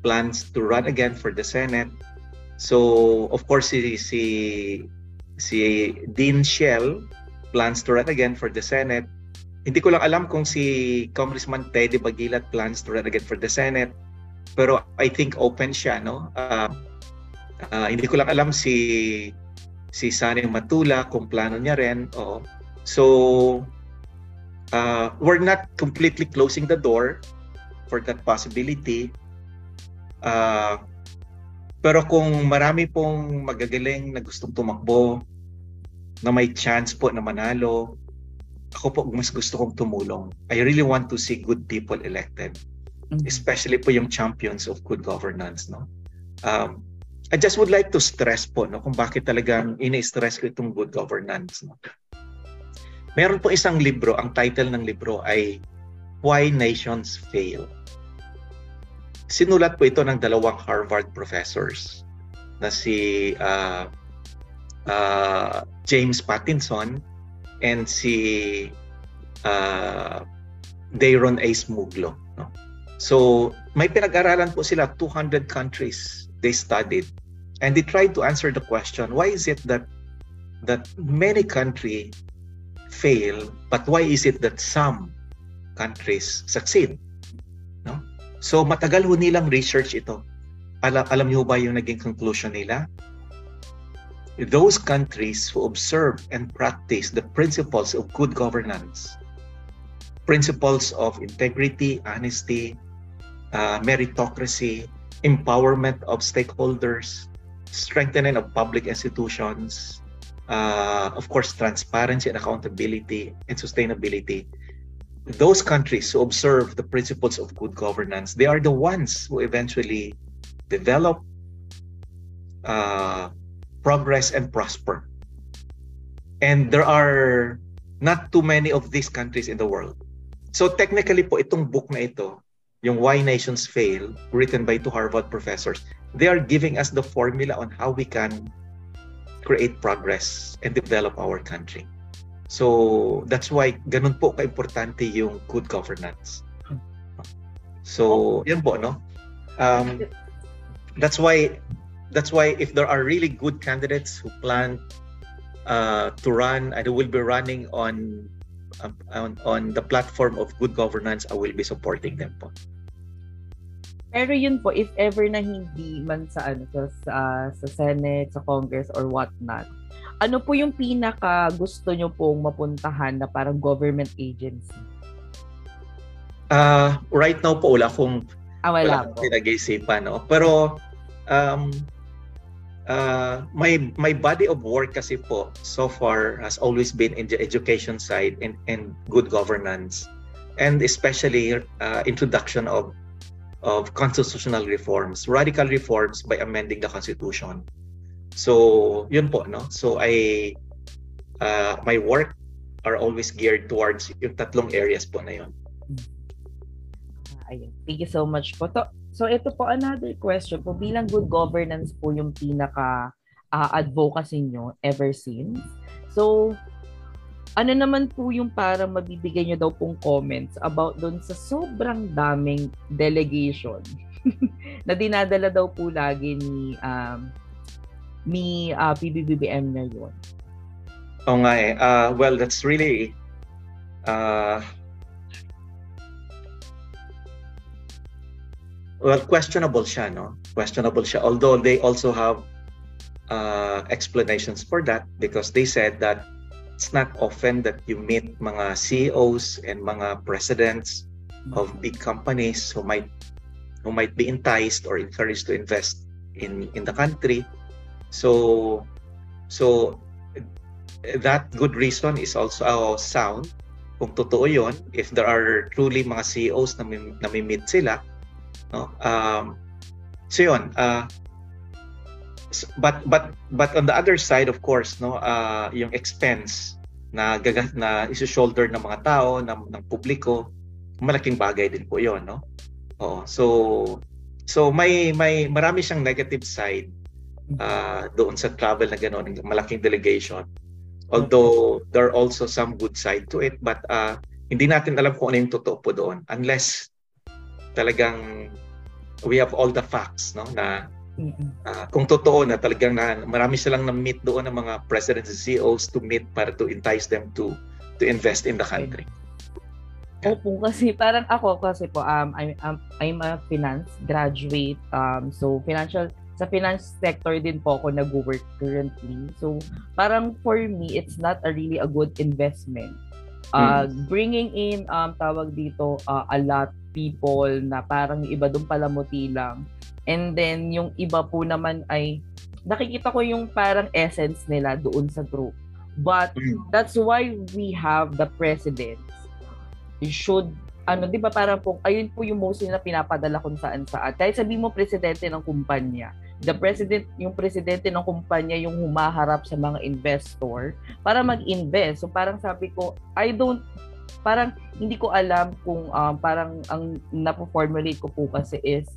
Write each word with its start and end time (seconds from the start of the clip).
plans 0.05 0.51
to 0.53 0.61
run 0.61 0.87
again 0.87 1.14
for 1.16 1.33
the 1.33 1.45
Senate. 1.45 1.89
So, 2.61 3.28
of 3.33 3.47
course, 3.49 3.72
si, 3.72 3.97
si, 3.97 4.22
si 5.39 5.59
Dean 6.12 6.45
Shell 6.45 7.01
plans 7.53 7.83
to 7.85 7.97
run 7.97 8.09
again 8.09 8.37
for 8.37 8.53
the 8.53 8.61
Senate. 8.61 9.09
Hindi 9.64 9.80
ko 9.80 9.95
lang 9.95 10.03
alam 10.03 10.22
kung 10.26 10.45
si 10.45 11.07
Congressman 11.14 11.70
Teddy 11.70 11.97
Bagilat 11.97 12.51
plans 12.51 12.83
to 12.85 12.99
run 12.99 13.07
again 13.07 13.24
for 13.24 13.39
the 13.39 13.49
Senate. 13.49 13.95
Pero 14.53 14.85
I 14.99 15.09
think 15.09 15.39
open 15.39 15.72
siya, 15.72 16.03
no? 16.03 16.28
Uh, 16.37 16.68
uh, 17.72 17.89
hindi 17.89 18.05
ko 18.05 18.20
lang 18.20 18.28
alam 18.28 18.53
si 18.53 19.30
si 19.93 20.09
Sani 20.09 20.43
Matula 20.49 21.07
kung 21.12 21.28
plano 21.28 21.61
niya 21.61 21.76
rin. 21.76 22.09
Oo. 22.16 22.40
So, 22.82 23.05
uh, 24.72 25.12
we're 25.20 25.38
not 25.38 25.68
completely 25.76 26.26
closing 26.26 26.66
the 26.66 26.80
door 26.80 27.20
for 27.86 28.01
that 28.09 28.24
possibility. 28.24 29.12
Uh, 30.24 30.80
pero 31.84 32.01
kung 32.09 32.49
marami 32.49 32.88
pong 32.88 33.45
magagaling 33.45 34.16
na 34.16 34.24
gustong 34.24 34.57
tumakbo, 34.57 35.20
na 36.22 36.30
may 36.30 36.49
chance 36.55 36.95
po 36.95 37.11
na 37.11 37.20
manalo, 37.20 37.99
ako 38.72 38.86
po 38.88 39.01
mas 39.11 39.28
gusto 39.28 39.59
kong 39.59 39.74
tumulong. 39.76 40.30
I 40.49 40.62
really 40.62 40.86
want 40.86 41.11
to 41.12 41.18
see 41.18 41.43
good 41.43 41.66
people 41.68 41.99
elected. 42.07 42.57
Mm-hmm. 43.11 43.28
Especially 43.28 43.76
po 43.76 43.93
yung 43.93 44.09
champions 44.09 44.70
of 44.70 44.80
good 44.86 45.05
governance. 45.05 45.68
No? 45.68 45.84
Um, 46.47 46.86
I 47.33 47.41
just 47.41 47.57
would 47.57 47.72
like 47.72 47.89
to 47.97 48.01
stress 48.01 48.45
po 48.45 48.68
no, 48.68 48.85
kung 48.85 48.93
bakit 48.93 49.24
talagang 49.24 49.80
ini-stress 49.80 50.37
ko 50.37 50.53
itong 50.53 50.76
good 50.76 50.93
governance. 50.93 51.64
No? 51.64 51.80
Meron 53.16 53.41
po 53.41 53.49
isang 53.49 53.80
libro, 53.80 54.12
ang 54.20 54.37
title 54.37 54.68
ng 54.68 54.85
libro 54.85 55.24
ay 55.24 55.57
Why 56.20 56.53
Nations 56.53 57.16
Fail. 57.16 57.64
Sinulat 59.33 59.80
po 59.80 59.89
ito 59.89 60.05
ng 60.05 60.20
dalawang 60.20 60.61
Harvard 60.61 61.09
professors 61.16 62.05
na 62.61 62.68
si 62.68 63.33
uh, 63.41 63.89
uh, 64.85 65.64
James 65.89 66.20
Pattinson 66.20 67.01
and 67.64 67.89
si 67.89 68.68
uh, 69.49 70.20
Dayron 71.01 71.41
A. 71.41 71.57
Smuglo. 71.57 72.12
No? 72.37 72.53
So, 73.01 73.16
may 73.72 73.89
pinag-aralan 73.89 74.53
po 74.53 74.61
sila, 74.61 74.93
200 75.01 75.49
countries 75.49 76.28
they 76.45 76.53
studied 76.53 77.09
and 77.63 77.73
they 77.75 77.83
tried 77.83 78.13
to 78.15 78.27
answer 78.27 78.51
the 78.51 78.61
question 78.61 79.15
why 79.15 79.31
is 79.31 79.47
it 79.47 79.63
that 79.65 79.87
that 80.67 80.87
many 80.99 81.43
countries 81.43 82.13
fail 82.91 83.49
but 83.71 83.87
why 83.89 84.03
is 84.03 84.27
it 84.27 84.43
that 84.43 84.61
some 84.61 85.15
countries 85.75 86.45
succeed? 86.47 86.99
No? 87.89 88.01
So 88.41 88.65
matagal 88.65 89.09
ho 89.09 89.17
nilang 89.17 89.49
research 89.49 89.97
ito. 89.97 90.21
Alam 90.83 91.07
alam 91.09 91.27
niyo 91.31 91.47
ba 91.47 91.57
yung 91.57 91.79
naging 91.79 91.99
conclusion 91.99 92.53
nila? 92.53 92.85
Those 94.37 94.77
countries 94.81 95.47
who 95.49 95.69
observe 95.69 96.21
and 96.33 96.51
practice 96.53 97.13
the 97.13 97.23
principles 97.37 97.93
of 97.95 98.09
good 98.17 98.35
governance 98.35 99.17
principles 100.23 100.95
of 100.97 101.19
integrity 101.19 101.99
honesty 102.07 102.79
uh, 103.53 103.83
meritocracy 103.83 104.87
empowerment 105.27 105.99
of 106.07 106.23
stakeholders 106.23 107.27
strengthening 107.73 108.37
of 108.37 108.53
public 108.53 108.87
institutions, 108.87 110.01
uh, 110.49 111.11
of 111.16 111.29
course, 111.29 111.53
transparency 111.57 112.29
and 112.29 112.37
accountability 112.37 113.35
and 113.49 113.57
sustainability. 113.57 114.47
Those 115.25 115.62
countries 115.62 116.12
who 116.12 116.20
observe 116.20 116.77
the 116.77 116.83
principles 116.83 117.39
of 117.39 117.55
good 117.57 117.75
governance, 117.75 118.35
they 118.35 118.47
are 118.47 118.61
the 118.61 118.70
ones 118.70 119.27
who 119.27 119.41
eventually 119.41 120.14
develop, 120.68 121.25
uh, 122.64 123.31
progress, 123.83 124.31
and 124.31 124.53
prosper. 124.53 125.09
And 126.43 126.70
there 126.70 126.85
are 126.85 127.59
not 128.01 128.33
too 128.33 128.43
many 128.43 128.73
of 128.73 128.91
these 128.91 129.09
countries 129.09 129.49
in 129.49 129.57
the 129.57 129.66
world. 129.66 129.97
So 130.53 130.68
technically 130.68 131.23
po, 131.23 131.41
itong 131.41 131.70
book 131.70 131.89
na 131.89 132.05
ito, 132.05 132.43
yung 132.83 132.99
Why 132.99 133.22
Nations 133.22 133.62
Fail, 133.64 134.11
written 134.35 134.66
by 134.66 134.76
two 134.76 134.91
Harvard 134.91 135.30
professors, 135.30 135.87
they 136.14 136.26
are 136.26 136.43
giving 136.43 136.78
us 136.78 136.91
the 136.91 137.03
formula 137.03 137.55
on 137.55 137.70
how 137.70 137.95
we 137.95 138.05
can 138.05 138.53
create 139.47 139.80
progress 139.80 140.59
and 140.62 140.74
develop 140.74 141.14
our 141.18 141.39
country. 141.39 141.87
So, 142.51 143.22
that's 143.30 143.51
why 143.55 143.78
ganun 143.89 144.18
po 144.18 144.35
ka-importante 144.35 145.07
yung 145.07 145.41
good 145.47 145.70
governance. 145.70 146.43
So, 147.87 148.43
yan 148.51 148.66
po, 148.66 148.74
no? 148.74 148.99
Um, 149.62 150.03
that's 150.99 151.22
why 151.22 151.62
that's 152.11 152.35
why 152.35 152.59
if 152.59 152.74
there 152.74 152.85
are 152.85 153.07
really 153.07 153.30
good 153.30 153.62
candidates 153.62 154.18
who 154.18 154.28
plan 154.43 154.83
uh, 155.64 156.11
to 156.20 156.28
run 156.35 156.74
and 156.74 156.85
who 156.85 156.93
will 156.93 157.09
be 157.09 157.22
running 157.22 157.70
on, 157.72 158.28
um, 158.85 158.93
on 159.14 159.39
on 159.47 159.72
the 159.72 159.80
platform 159.80 160.37
of 160.37 160.53
good 160.59 160.74
governance, 160.74 161.24
I 161.30 161.35
will 161.39 161.55
be 161.55 161.64
supporting 161.64 162.20
them 162.20 162.37
po. 162.37 162.53
Pero 164.13 164.37
yun 164.37 164.61
po, 164.61 164.69
if 164.77 164.93
ever 165.01 165.25
na 165.25 165.41
hindi 165.41 166.05
man 166.05 166.29
sa, 166.29 166.53
ano, 166.53 166.69
sa, 166.69 166.85
sa, 167.01 167.17
sa 167.57 167.67
Senate, 167.67 168.29
sa 168.37 168.45
Congress, 168.45 168.93
or 168.93 169.09
what 169.09 169.33
not, 169.41 169.65
ano 170.21 170.37
po 170.37 170.53
yung 170.53 170.71
pinaka 170.71 171.49
gusto 171.57 171.97
nyo 171.97 172.13
pong 172.13 172.45
mapuntahan 172.45 173.17
na 173.17 173.27
parang 173.27 173.57
government 173.57 174.13
agency? 174.21 174.77
Uh, 176.53 177.01
right 177.09 177.41
now 177.41 177.57
po, 177.57 177.81
wala 177.81 177.89
akong 177.89 178.29
ah, 178.61 178.77
wala, 178.77 179.09
wala 179.09 179.17
pinag-isipan. 179.17 180.05
No? 180.05 180.21
Pero, 180.29 180.77
um, 181.33 181.73
uh, 182.93 183.49
my, 183.57 183.81
my 183.97 184.13
body 184.13 184.45
of 184.45 184.61
work 184.61 184.93
kasi 184.93 185.17
po, 185.17 185.49
so 185.65 185.89
far, 185.89 186.37
has 186.45 186.61
always 186.61 186.93
been 186.93 187.17
in 187.17 187.25
the 187.27 187.41
education 187.41 187.97
side 187.97 188.37
and, 188.45 188.61
and 188.69 188.93
good 189.09 189.33
governance. 189.33 190.05
And 190.61 190.85
especially 190.85 191.65
uh, 191.81 192.05
introduction 192.05 192.69
of 192.69 192.93
of 193.63 193.95
constitutional 193.95 194.67
reforms, 194.67 195.29
radical 195.31 195.67
reforms 195.67 196.23
by 196.23 196.37
amending 196.43 196.81
the 196.81 196.89
constitution. 196.91 197.63
So, 198.35 199.07
yun 199.11 199.29
po, 199.29 199.47
no? 199.47 199.67
So, 199.71 199.99
I, 200.03 200.55
uh, 201.41 201.77
my 201.87 201.99
work 201.99 202.35
are 202.85 202.97
always 202.99 203.31
geared 203.31 203.69
towards 203.69 204.11
yung 204.19 204.35
tatlong 204.35 204.75
areas 204.75 205.07
po 205.07 205.23
na 205.23 205.45
yun. 205.45 205.51
Ayun. 207.53 207.71
Thank 207.87 208.01
you 208.01 208.11
so 208.11 208.27
much 208.27 208.59
po. 208.59 208.67
To, 208.73 208.89
so, 209.15 209.31
ito 209.31 209.53
po 209.55 209.71
another 209.71 210.17
question 210.19 210.65
po. 210.65 210.75
Bilang 210.75 211.07
good 211.07 211.29
governance 211.31 211.95
po 211.95 212.11
yung 212.11 212.33
pinaka 212.35 213.13
uh, 213.53 213.69
advocacy 213.71 214.43
nyo 214.43 214.75
ever 214.83 215.13
since. 215.13 215.61
So, 216.11 216.57
ano 217.53 217.73
naman 217.77 218.09
po 218.09 218.33
yung 218.33 218.49
para 218.49 218.89
mabibigay 218.89 219.45
nyo 219.45 219.69
daw 219.69 219.71
pong 219.73 219.97
comments 220.01 220.57
about 220.65 220.97
doon 220.97 221.21
sa 221.21 221.37
sobrang 221.37 222.09
daming 222.17 222.73
delegation 222.97 223.85
na 224.89 224.97
dinadala 224.97 225.53
daw 225.53 225.69
po 225.69 225.93
lagi 225.93 226.41
ni 226.41 226.79
um, 226.81 227.29
ni 228.25 228.71
uh, 228.73 228.95
PBBM 228.97 229.75
na 229.75 229.85
yun? 229.91 230.15
Oo 231.29 231.39
nga 231.43 231.53
eh. 231.59 231.75
Uh, 231.77 232.09
well, 232.17 232.35
that's 232.39 232.65
really 232.65 233.13
uh, 234.07 234.63
well, 239.03 239.21
questionable 239.21 239.85
siya, 239.85 240.09
no? 240.09 240.39
Questionable 240.55 241.03
siya. 241.03 241.21
Although 241.21 241.59
they 241.59 241.83
also 241.83 242.15
have 242.15 242.43
uh, 243.29 243.83
explanations 243.91 244.63
for 244.63 244.81
that 244.87 245.05
because 245.19 245.51
they 245.51 245.67
said 245.67 245.99
that 246.01 246.25
it's 246.83 246.91
not 246.91 247.14
often 247.22 247.62
that 247.62 247.78
you 247.87 247.95
meet 247.95 248.35
mga 248.43 248.74
CEOs 248.74 249.62
and 249.62 249.78
mga 249.87 250.26
presidents 250.26 251.07
of 251.55 251.70
big 251.78 251.95
companies 251.95 252.74
who 252.74 252.83
might 252.83 253.07
who 253.87 253.95
might 253.95 254.18
be 254.18 254.26
enticed 254.26 254.91
or 254.91 254.99
encouraged 254.99 255.47
to 255.47 255.55
invest 255.55 256.03
in 256.35 256.66
in 256.74 256.83
the 256.83 256.91
country. 256.91 257.47
So 258.11 258.83
so 259.47 260.03
that 261.22 261.55
good 261.55 261.78
reason 261.78 262.18
is 262.18 262.35
also 262.35 262.66
uh, 262.66 262.99
sound 262.99 263.47
kung 264.03 264.18
totoo 264.18 264.51
yon 264.51 264.74
if 264.91 265.14
there 265.14 265.30
are 265.30 265.70
truly 265.70 266.03
mga 266.03 266.26
CEOs 266.26 266.83
na 266.83 266.85
nami-meet 267.22 267.70
sila 267.70 268.03
no 268.74 268.91
um 269.07 269.55
so 270.26 270.51
yun 270.51 270.74
uh, 270.74 271.07
but 272.79 273.01
but 273.09 273.33
but 273.53 273.73
on 273.75 273.89
the 273.89 273.95
other 273.95 274.21
side 274.21 274.49
of 274.49 274.61
course 274.61 275.01
no 275.01 275.17
uh 275.21 275.73
yung 275.73 275.91
expense 275.97 276.77
na 277.13 277.37
gagas 277.37 277.77
na 277.77 278.09
isu-shoulder 278.09 278.73
ng 278.73 278.81
mga 278.81 278.99
tao, 279.05 279.45
ng, 279.45 279.69
ng 279.69 279.83
publiko, 279.85 280.49
malaking 281.05 281.37
bagay 281.37 281.69
din 281.69 281.85
po 281.85 282.01
'yon, 282.01 282.25
no? 282.25 282.41
Oh, 282.97 283.23
so 283.29 284.01
so 284.49 284.73
may 284.73 285.13
may 285.13 285.47
marami 285.47 285.85
siyang 285.85 286.01
negative 286.01 286.43
side 286.43 286.89
uh, 287.61 288.09
doon 288.17 288.35
sa 288.35 288.49
travel 288.57 288.89
na 288.89 288.97
gano'n, 288.97 289.45
malaking 289.45 289.85
delegation. 289.85 290.49
Although 291.13 291.85
there 291.93 292.09
are 292.09 292.17
also 292.17 292.49
some 292.49 292.81
good 292.81 292.97
side 292.97 293.29
to 293.29 293.45
it, 293.45 293.61
but 293.61 293.85
uh, 293.93 294.17
hindi 294.49 294.65
natin 294.65 294.97
alam 294.97 295.13
kung 295.13 295.37
ano 295.37 295.45
yung 295.45 295.53
totoo 295.53 295.85
po 295.85 295.93
doon 295.93 296.25
unless 296.33 296.89
talagang 297.77 298.49
we 299.29 299.37
have 299.37 299.53
all 299.53 299.69
the 299.69 299.85
facts 299.85 300.37
no 300.37 300.45
na 300.53 300.89
uh, 301.21 301.85
kung 301.93 302.09
totoo 302.09 302.49
na 302.49 302.57
talagang 302.57 302.97
na, 302.97 303.21
marami 303.29 303.61
silang 303.61 303.85
na-meet 303.85 304.21
doon 304.25 304.49
ng 304.49 304.57
mga 304.57 304.89
presidents 304.89 305.29
and 305.29 305.41
CEOs 305.41 305.89
to 305.93 306.01
meet 306.01 306.25
para 306.33 306.53
to 306.55 306.69
entice 306.69 307.05
them 307.05 307.29
to 307.37 307.53
to 308.01 308.09
invest 308.09 308.49
in 308.49 308.57
the 308.57 308.67
country. 308.67 309.05
Opo, 310.23 310.55
kasi 310.63 310.95
parang 310.95 311.27
ako 311.27 311.59
kasi 311.59 311.91
po 311.91 311.99
um 312.07 312.31
I'm 312.39 312.55
I'm, 312.63 312.79
I'm 313.03 313.19
a 313.27 313.43
finance 313.51 313.91
graduate 314.07 314.79
um 314.95 315.35
so 315.35 315.59
financial 315.67 316.07
sa 316.39 316.47
finance 316.47 316.95
sector 317.03 317.37
din 317.43 317.59
po 317.59 317.77
ako 317.77 317.91
nag-work 317.91 318.43
currently. 318.57 319.29
So 319.43 319.59
parang 319.99 320.39
for 320.47 320.57
me 320.63 320.95
it's 320.95 321.19
not 321.19 321.43
a 321.43 321.51
really 321.51 321.83
a 321.83 321.91
good 321.91 322.15
investment. 322.23 322.95
Uh, 323.53 323.85
mm. 323.85 324.09
bringing 324.09 324.49
in 324.55 324.89
um 324.89 325.13
tawag 325.21 325.53
dito 325.53 326.01
uh, 326.09 326.25
a 326.31 326.39
lot 326.41 326.73
people 326.95 327.51
na 327.61 327.83
parang 327.83 328.23
iba 328.23 328.47
doon 328.47 328.65
pala 328.65 328.87
muti 328.87 329.27
lang. 329.29 329.67
And 330.07 330.35
then 330.35 330.75
yung 330.75 330.91
iba 330.99 331.23
po 331.23 331.47
naman 331.47 331.87
ay 331.87 332.19
nakikita 332.67 333.11
ko 333.15 333.23
yung 333.23 333.51
parang 333.51 333.91
essence 333.95 334.47
nila 334.51 334.79
doon 334.79 335.07
sa 335.11 335.23
group. 335.23 335.55
But 336.01 336.33
mm. 336.35 336.73
that's 336.73 336.97
why 336.97 337.37
we 337.53 337.71
have 337.77 338.17
the 338.17 338.27
presidents 338.41 339.03
should 340.03 340.51
ano, 340.83 341.07
'di 341.07 341.23
ba 341.23 341.31
parang 341.31 341.63
po 341.63 341.79
ayun 341.87 342.11
po 342.11 342.27
yung 342.27 342.43
mostly 342.43 342.67
na 342.67 342.83
pinapadala 342.83 343.39
kung 343.39 343.55
saan 343.55 343.87
saan. 343.87 344.11
Kahit 344.19 344.35
sabi 344.35 344.59
mo 344.59 344.75
presidente 344.75 345.31
ng 345.31 345.43
kumpanya, 345.47 346.11
the 346.43 346.51
president, 346.51 347.07
yung 347.23 347.39
presidente 347.39 347.87
ng 347.87 348.03
kumpanya 348.03 348.59
yung 348.59 348.75
humaharap 348.83 349.47
sa 349.47 349.55
mga 349.55 349.79
investor 349.87 350.75
para 351.07 351.23
mag-invest. 351.23 352.03
So 352.03 352.11
parang 352.11 352.43
sabi 352.43 352.75
ko, 352.75 352.99
I 353.15 353.31
don't 353.31 353.63
parang 354.27 354.55
hindi 354.79 354.99
ko 354.99 355.15
alam 355.15 355.55
kung 355.63 355.87
um, 355.91 356.15
parang 356.19 356.63
ang 356.67 356.99
napo-formulate 357.15 358.03
ko 358.03 358.11
po 358.11 358.27
kasi 358.31 358.59
is 358.67 358.91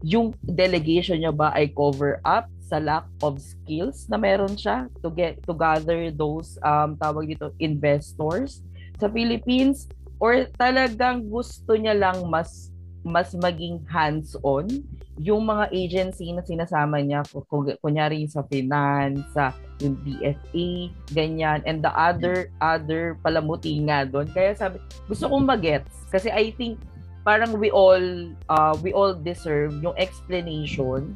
yung 0.00 0.32
delegation 0.40 1.20
niya 1.20 1.32
ba 1.32 1.52
ay 1.52 1.68
cover 1.72 2.20
up 2.24 2.48
sa 2.70 2.78
lack 2.78 3.06
of 3.20 3.42
skills 3.42 4.06
na 4.06 4.14
meron 4.14 4.54
siya 4.54 4.86
to 5.02 5.10
get 5.10 5.42
to 5.42 5.52
gather 5.52 6.08
those 6.14 6.54
um 6.62 6.94
tawag 6.96 7.34
dito 7.34 7.50
investors 7.58 8.62
sa 8.96 9.10
Philippines? 9.10 9.90
Or 10.20 10.44
talagang 10.60 11.26
gusto 11.32 11.74
niya 11.74 11.96
lang 11.96 12.28
mas 12.28 12.68
mas 13.00 13.32
maging 13.32 13.80
hands-on 13.88 14.68
yung 15.16 15.48
mga 15.48 15.72
agency 15.72 16.32
na 16.36 16.44
sinasama 16.44 17.00
niya? 17.00 17.24
Kunyari 17.80 18.28
sa 18.28 18.44
finance 18.44 19.24
sa 19.32 19.56
yung 19.80 19.96
DFA 20.04 20.92
ganyan. 21.16 21.64
And 21.64 21.80
the 21.80 21.90
other 21.90 22.52
other 22.60 23.16
palamuti 23.24 23.80
nga 23.88 24.04
doon. 24.04 24.28
Kaya 24.30 24.52
sabi 24.54 24.78
gusto 25.08 25.26
kong 25.26 25.48
magets 25.48 26.04
kasi 26.12 26.28
I 26.28 26.52
think 26.54 26.76
parang 27.30 27.54
we 27.62 27.70
all 27.70 28.02
uh, 28.50 28.74
we 28.82 28.90
all 28.90 29.14
deserve 29.14 29.70
yung 29.78 29.94
explanation 29.94 31.14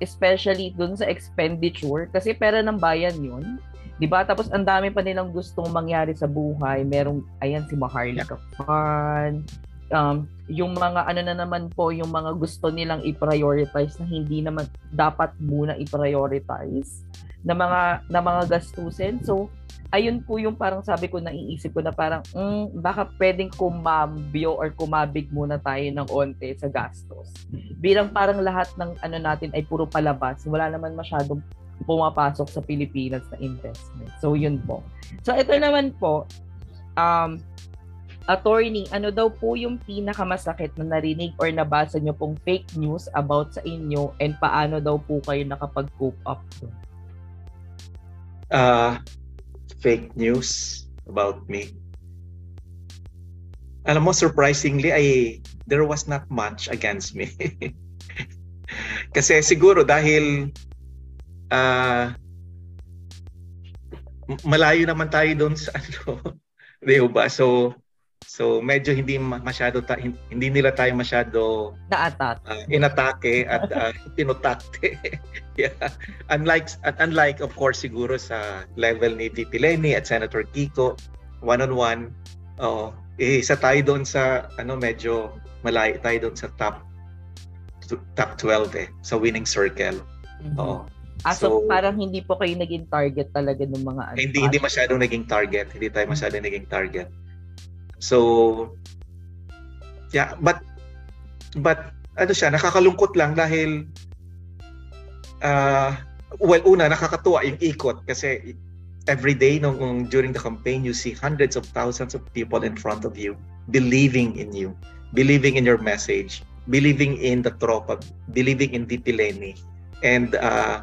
especially 0.00 0.72
dun 0.72 0.96
sa 0.96 1.04
expenditure 1.04 2.08
kasi 2.08 2.32
pera 2.32 2.64
ng 2.64 2.80
bayan 2.80 3.16
yun 3.20 3.60
'Di 3.98 4.06
ba? 4.06 4.22
Tapos 4.22 4.46
ang 4.54 4.62
dami 4.62 4.94
pa 4.94 5.02
nilang 5.02 5.34
gustong 5.34 5.74
mangyari 5.74 6.14
sa 6.14 6.30
buhay. 6.30 6.86
Merong 6.86 7.18
ayan 7.42 7.66
si 7.66 7.74
Maharlika 7.74 8.38
Fan, 8.54 9.42
um, 9.90 10.22
yung 10.46 10.72
mga 10.78 11.02
ano 11.02 11.20
na 11.26 11.34
naman 11.34 11.66
po, 11.72 11.90
yung 11.90 12.14
mga 12.14 12.38
gusto 12.38 12.70
nilang 12.70 13.02
i-prioritize 13.04 13.98
na 14.00 14.06
hindi 14.06 14.38
naman 14.40 14.70
dapat 14.94 15.34
muna 15.42 15.76
i-prioritize 15.76 17.04
na 17.46 17.54
mga 17.54 17.80
na 18.10 18.20
mga 18.20 18.42
gastusin. 18.50 19.22
So, 19.22 19.50
ayun 19.88 20.20
po 20.20 20.36
yung 20.36 20.58
parang 20.58 20.84
sabi 20.84 21.08
ko 21.08 21.16
naiisip 21.22 21.72
ko 21.72 21.80
na 21.80 21.94
parang 21.94 22.20
mm, 22.36 22.82
baka 22.84 23.08
pwedeng 23.16 23.48
kumambyo 23.56 24.52
or 24.52 24.68
kumabig 24.76 25.32
muna 25.32 25.56
tayo 25.56 25.84
ng 25.84 26.08
onte 26.12 26.52
sa 26.60 26.68
gastos. 26.68 27.32
Bilang 27.80 28.12
parang 28.12 28.42
lahat 28.44 28.68
ng 28.76 29.00
ano 29.00 29.16
natin 29.16 29.48
ay 29.56 29.64
puro 29.64 29.88
palabas, 29.88 30.44
wala 30.44 30.68
naman 30.68 30.92
masyadong 30.92 31.40
pumapasok 31.86 32.48
sa 32.50 32.60
Pilipinas 32.60 33.22
na 33.32 33.38
investment. 33.40 34.10
So, 34.18 34.34
yun 34.34 34.58
po. 34.66 34.82
So, 35.22 35.32
ito 35.32 35.54
naman 35.54 35.94
po, 35.96 36.26
um, 36.98 37.38
attorney, 38.28 38.84
ano 38.92 39.08
daw 39.08 39.32
po 39.32 39.56
yung 39.56 39.80
pinakamasakit 39.80 40.76
na 40.76 40.98
narinig 40.98 41.32
or 41.40 41.48
nabasa 41.48 41.96
nyo 41.96 42.12
pong 42.12 42.36
fake 42.44 42.76
news 42.76 43.08
about 43.16 43.56
sa 43.56 43.64
inyo 43.64 44.12
and 44.20 44.36
paano 44.36 44.82
daw 44.82 45.00
po 45.00 45.22
kayo 45.24 45.46
nakapag-cope 45.48 46.20
up 46.28 46.42
doon? 46.60 46.87
Uh, 48.48 48.98
fake 49.80 50.16
news 50.16 50.84
about 51.08 51.44
me. 51.48 51.72
Alam 53.88 54.08
mo, 54.08 54.12
surprisingly, 54.12 54.92
I, 54.92 55.04
there 55.68 55.84
was 55.84 56.08
not 56.08 56.28
much 56.28 56.68
against 56.68 57.16
me. 57.16 57.32
Kasi 59.16 59.40
siguro 59.40 59.84
dahil 59.84 60.52
uh, 61.48 62.12
malayo 64.44 64.84
naman 64.84 65.08
tayo 65.08 65.32
doon 65.32 65.56
sa 65.56 65.72
ano, 65.80 66.20
'di 66.84 67.00
ba? 67.08 67.32
So 67.32 67.72
so 68.38 68.62
medyo 68.62 68.94
hindi 68.94 69.18
masyado 69.18 69.82
ta- 69.82 69.98
hindi 69.98 70.46
nila 70.46 70.70
tayo 70.70 70.94
masyado 70.94 71.74
na-attack. 71.90 72.38
Uh, 72.46 72.62
inatake 72.70 73.42
at 73.50 73.66
uh, 73.74 73.90
tinutakte. 74.14 74.94
yeah. 75.58 75.74
Unlike 76.30 76.70
unlike 77.02 77.42
of 77.42 77.50
course 77.58 77.82
siguro 77.82 78.14
sa 78.14 78.62
level 78.78 79.18
ni 79.18 79.26
VP 79.26 79.58
Lenny 79.58 79.98
at 79.98 80.06
Senator 80.06 80.46
Kiko 80.54 80.94
one 81.42 81.66
on 81.66 81.74
one 81.74 82.14
oh 82.62 82.94
eh, 83.18 83.42
isa 83.42 83.58
tayo 83.58 83.82
doon 83.82 84.06
sa 84.06 84.46
ano 84.62 84.78
medyo 84.78 85.34
malayo 85.66 85.98
tayo 85.98 86.30
doon 86.30 86.36
sa 86.38 86.46
top 86.54 86.86
top 88.14 88.38
12 88.38 88.86
eh 88.86 88.88
sa 89.02 89.18
winning 89.18 89.48
circle. 89.48 89.98
Mm-hmm. 90.38 90.62
Oo. 90.62 90.86
Ah, 91.26 91.34
so, 91.34 91.50
so 91.50 91.66
parang 91.66 91.98
hindi 91.98 92.22
po 92.22 92.38
kayo 92.38 92.54
naging 92.54 92.86
target 92.86 93.34
talaga 93.34 93.66
ng 93.66 93.82
mga 93.82 94.02
ano? 94.14 94.18
Hindi, 94.22 94.38
hindi 94.38 94.58
masyadong 94.62 95.02
naging 95.02 95.26
target. 95.26 95.66
Hindi 95.74 95.90
tayo 95.90 96.06
masyadong 96.06 96.46
naging 96.46 96.70
target. 96.70 97.10
So, 97.98 98.76
yeah, 100.12 100.34
but, 100.40 100.62
but, 101.58 101.94
ano 102.18 102.34
siya, 102.34 102.50
nakakalungkot 102.50 103.14
lang 103.14 103.38
dahil, 103.38 103.86
uh, 105.42 105.94
well, 106.42 106.62
una, 106.66 106.90
nakakatuwa 106.90 107.46
yung 107.46 107.58
ikot 107.62 108.02
kasi 108.10 108.58
every 109.06 109.34
day 109.34 109.58
nung, 109.62 110.06
during 110.10 110.34
the 110.34 110.42
campaign, 110.42 110.82
you 110.82 110.92
see 110.92 111.14
hundreds 111.14 111.54
of 111.54 111.62
thousands 111.70 112.14
of 112.14 112.22
people 112.34 112.66
in 112.66 112.74
front 112.74 113.06
of 113.06 113.14
you 113.14 113.38
believing 113.70 114.34
in 114.34 114.50
you, 114.50 114.74
believing 115.14 115.54
in 115.54 115.64
your 115.64 115.78
message, 115.78 116.42
believing 116.66 117.16
in 117.22 117.42
the 117.42 117.54
tropa, 117.62 118.02
believing 118.34 118.74
in 118.74 118.86
DP 118.86 119.14
Lenny. 119.14 119.54
And 120.02 120.34
uh, 120.34 120.82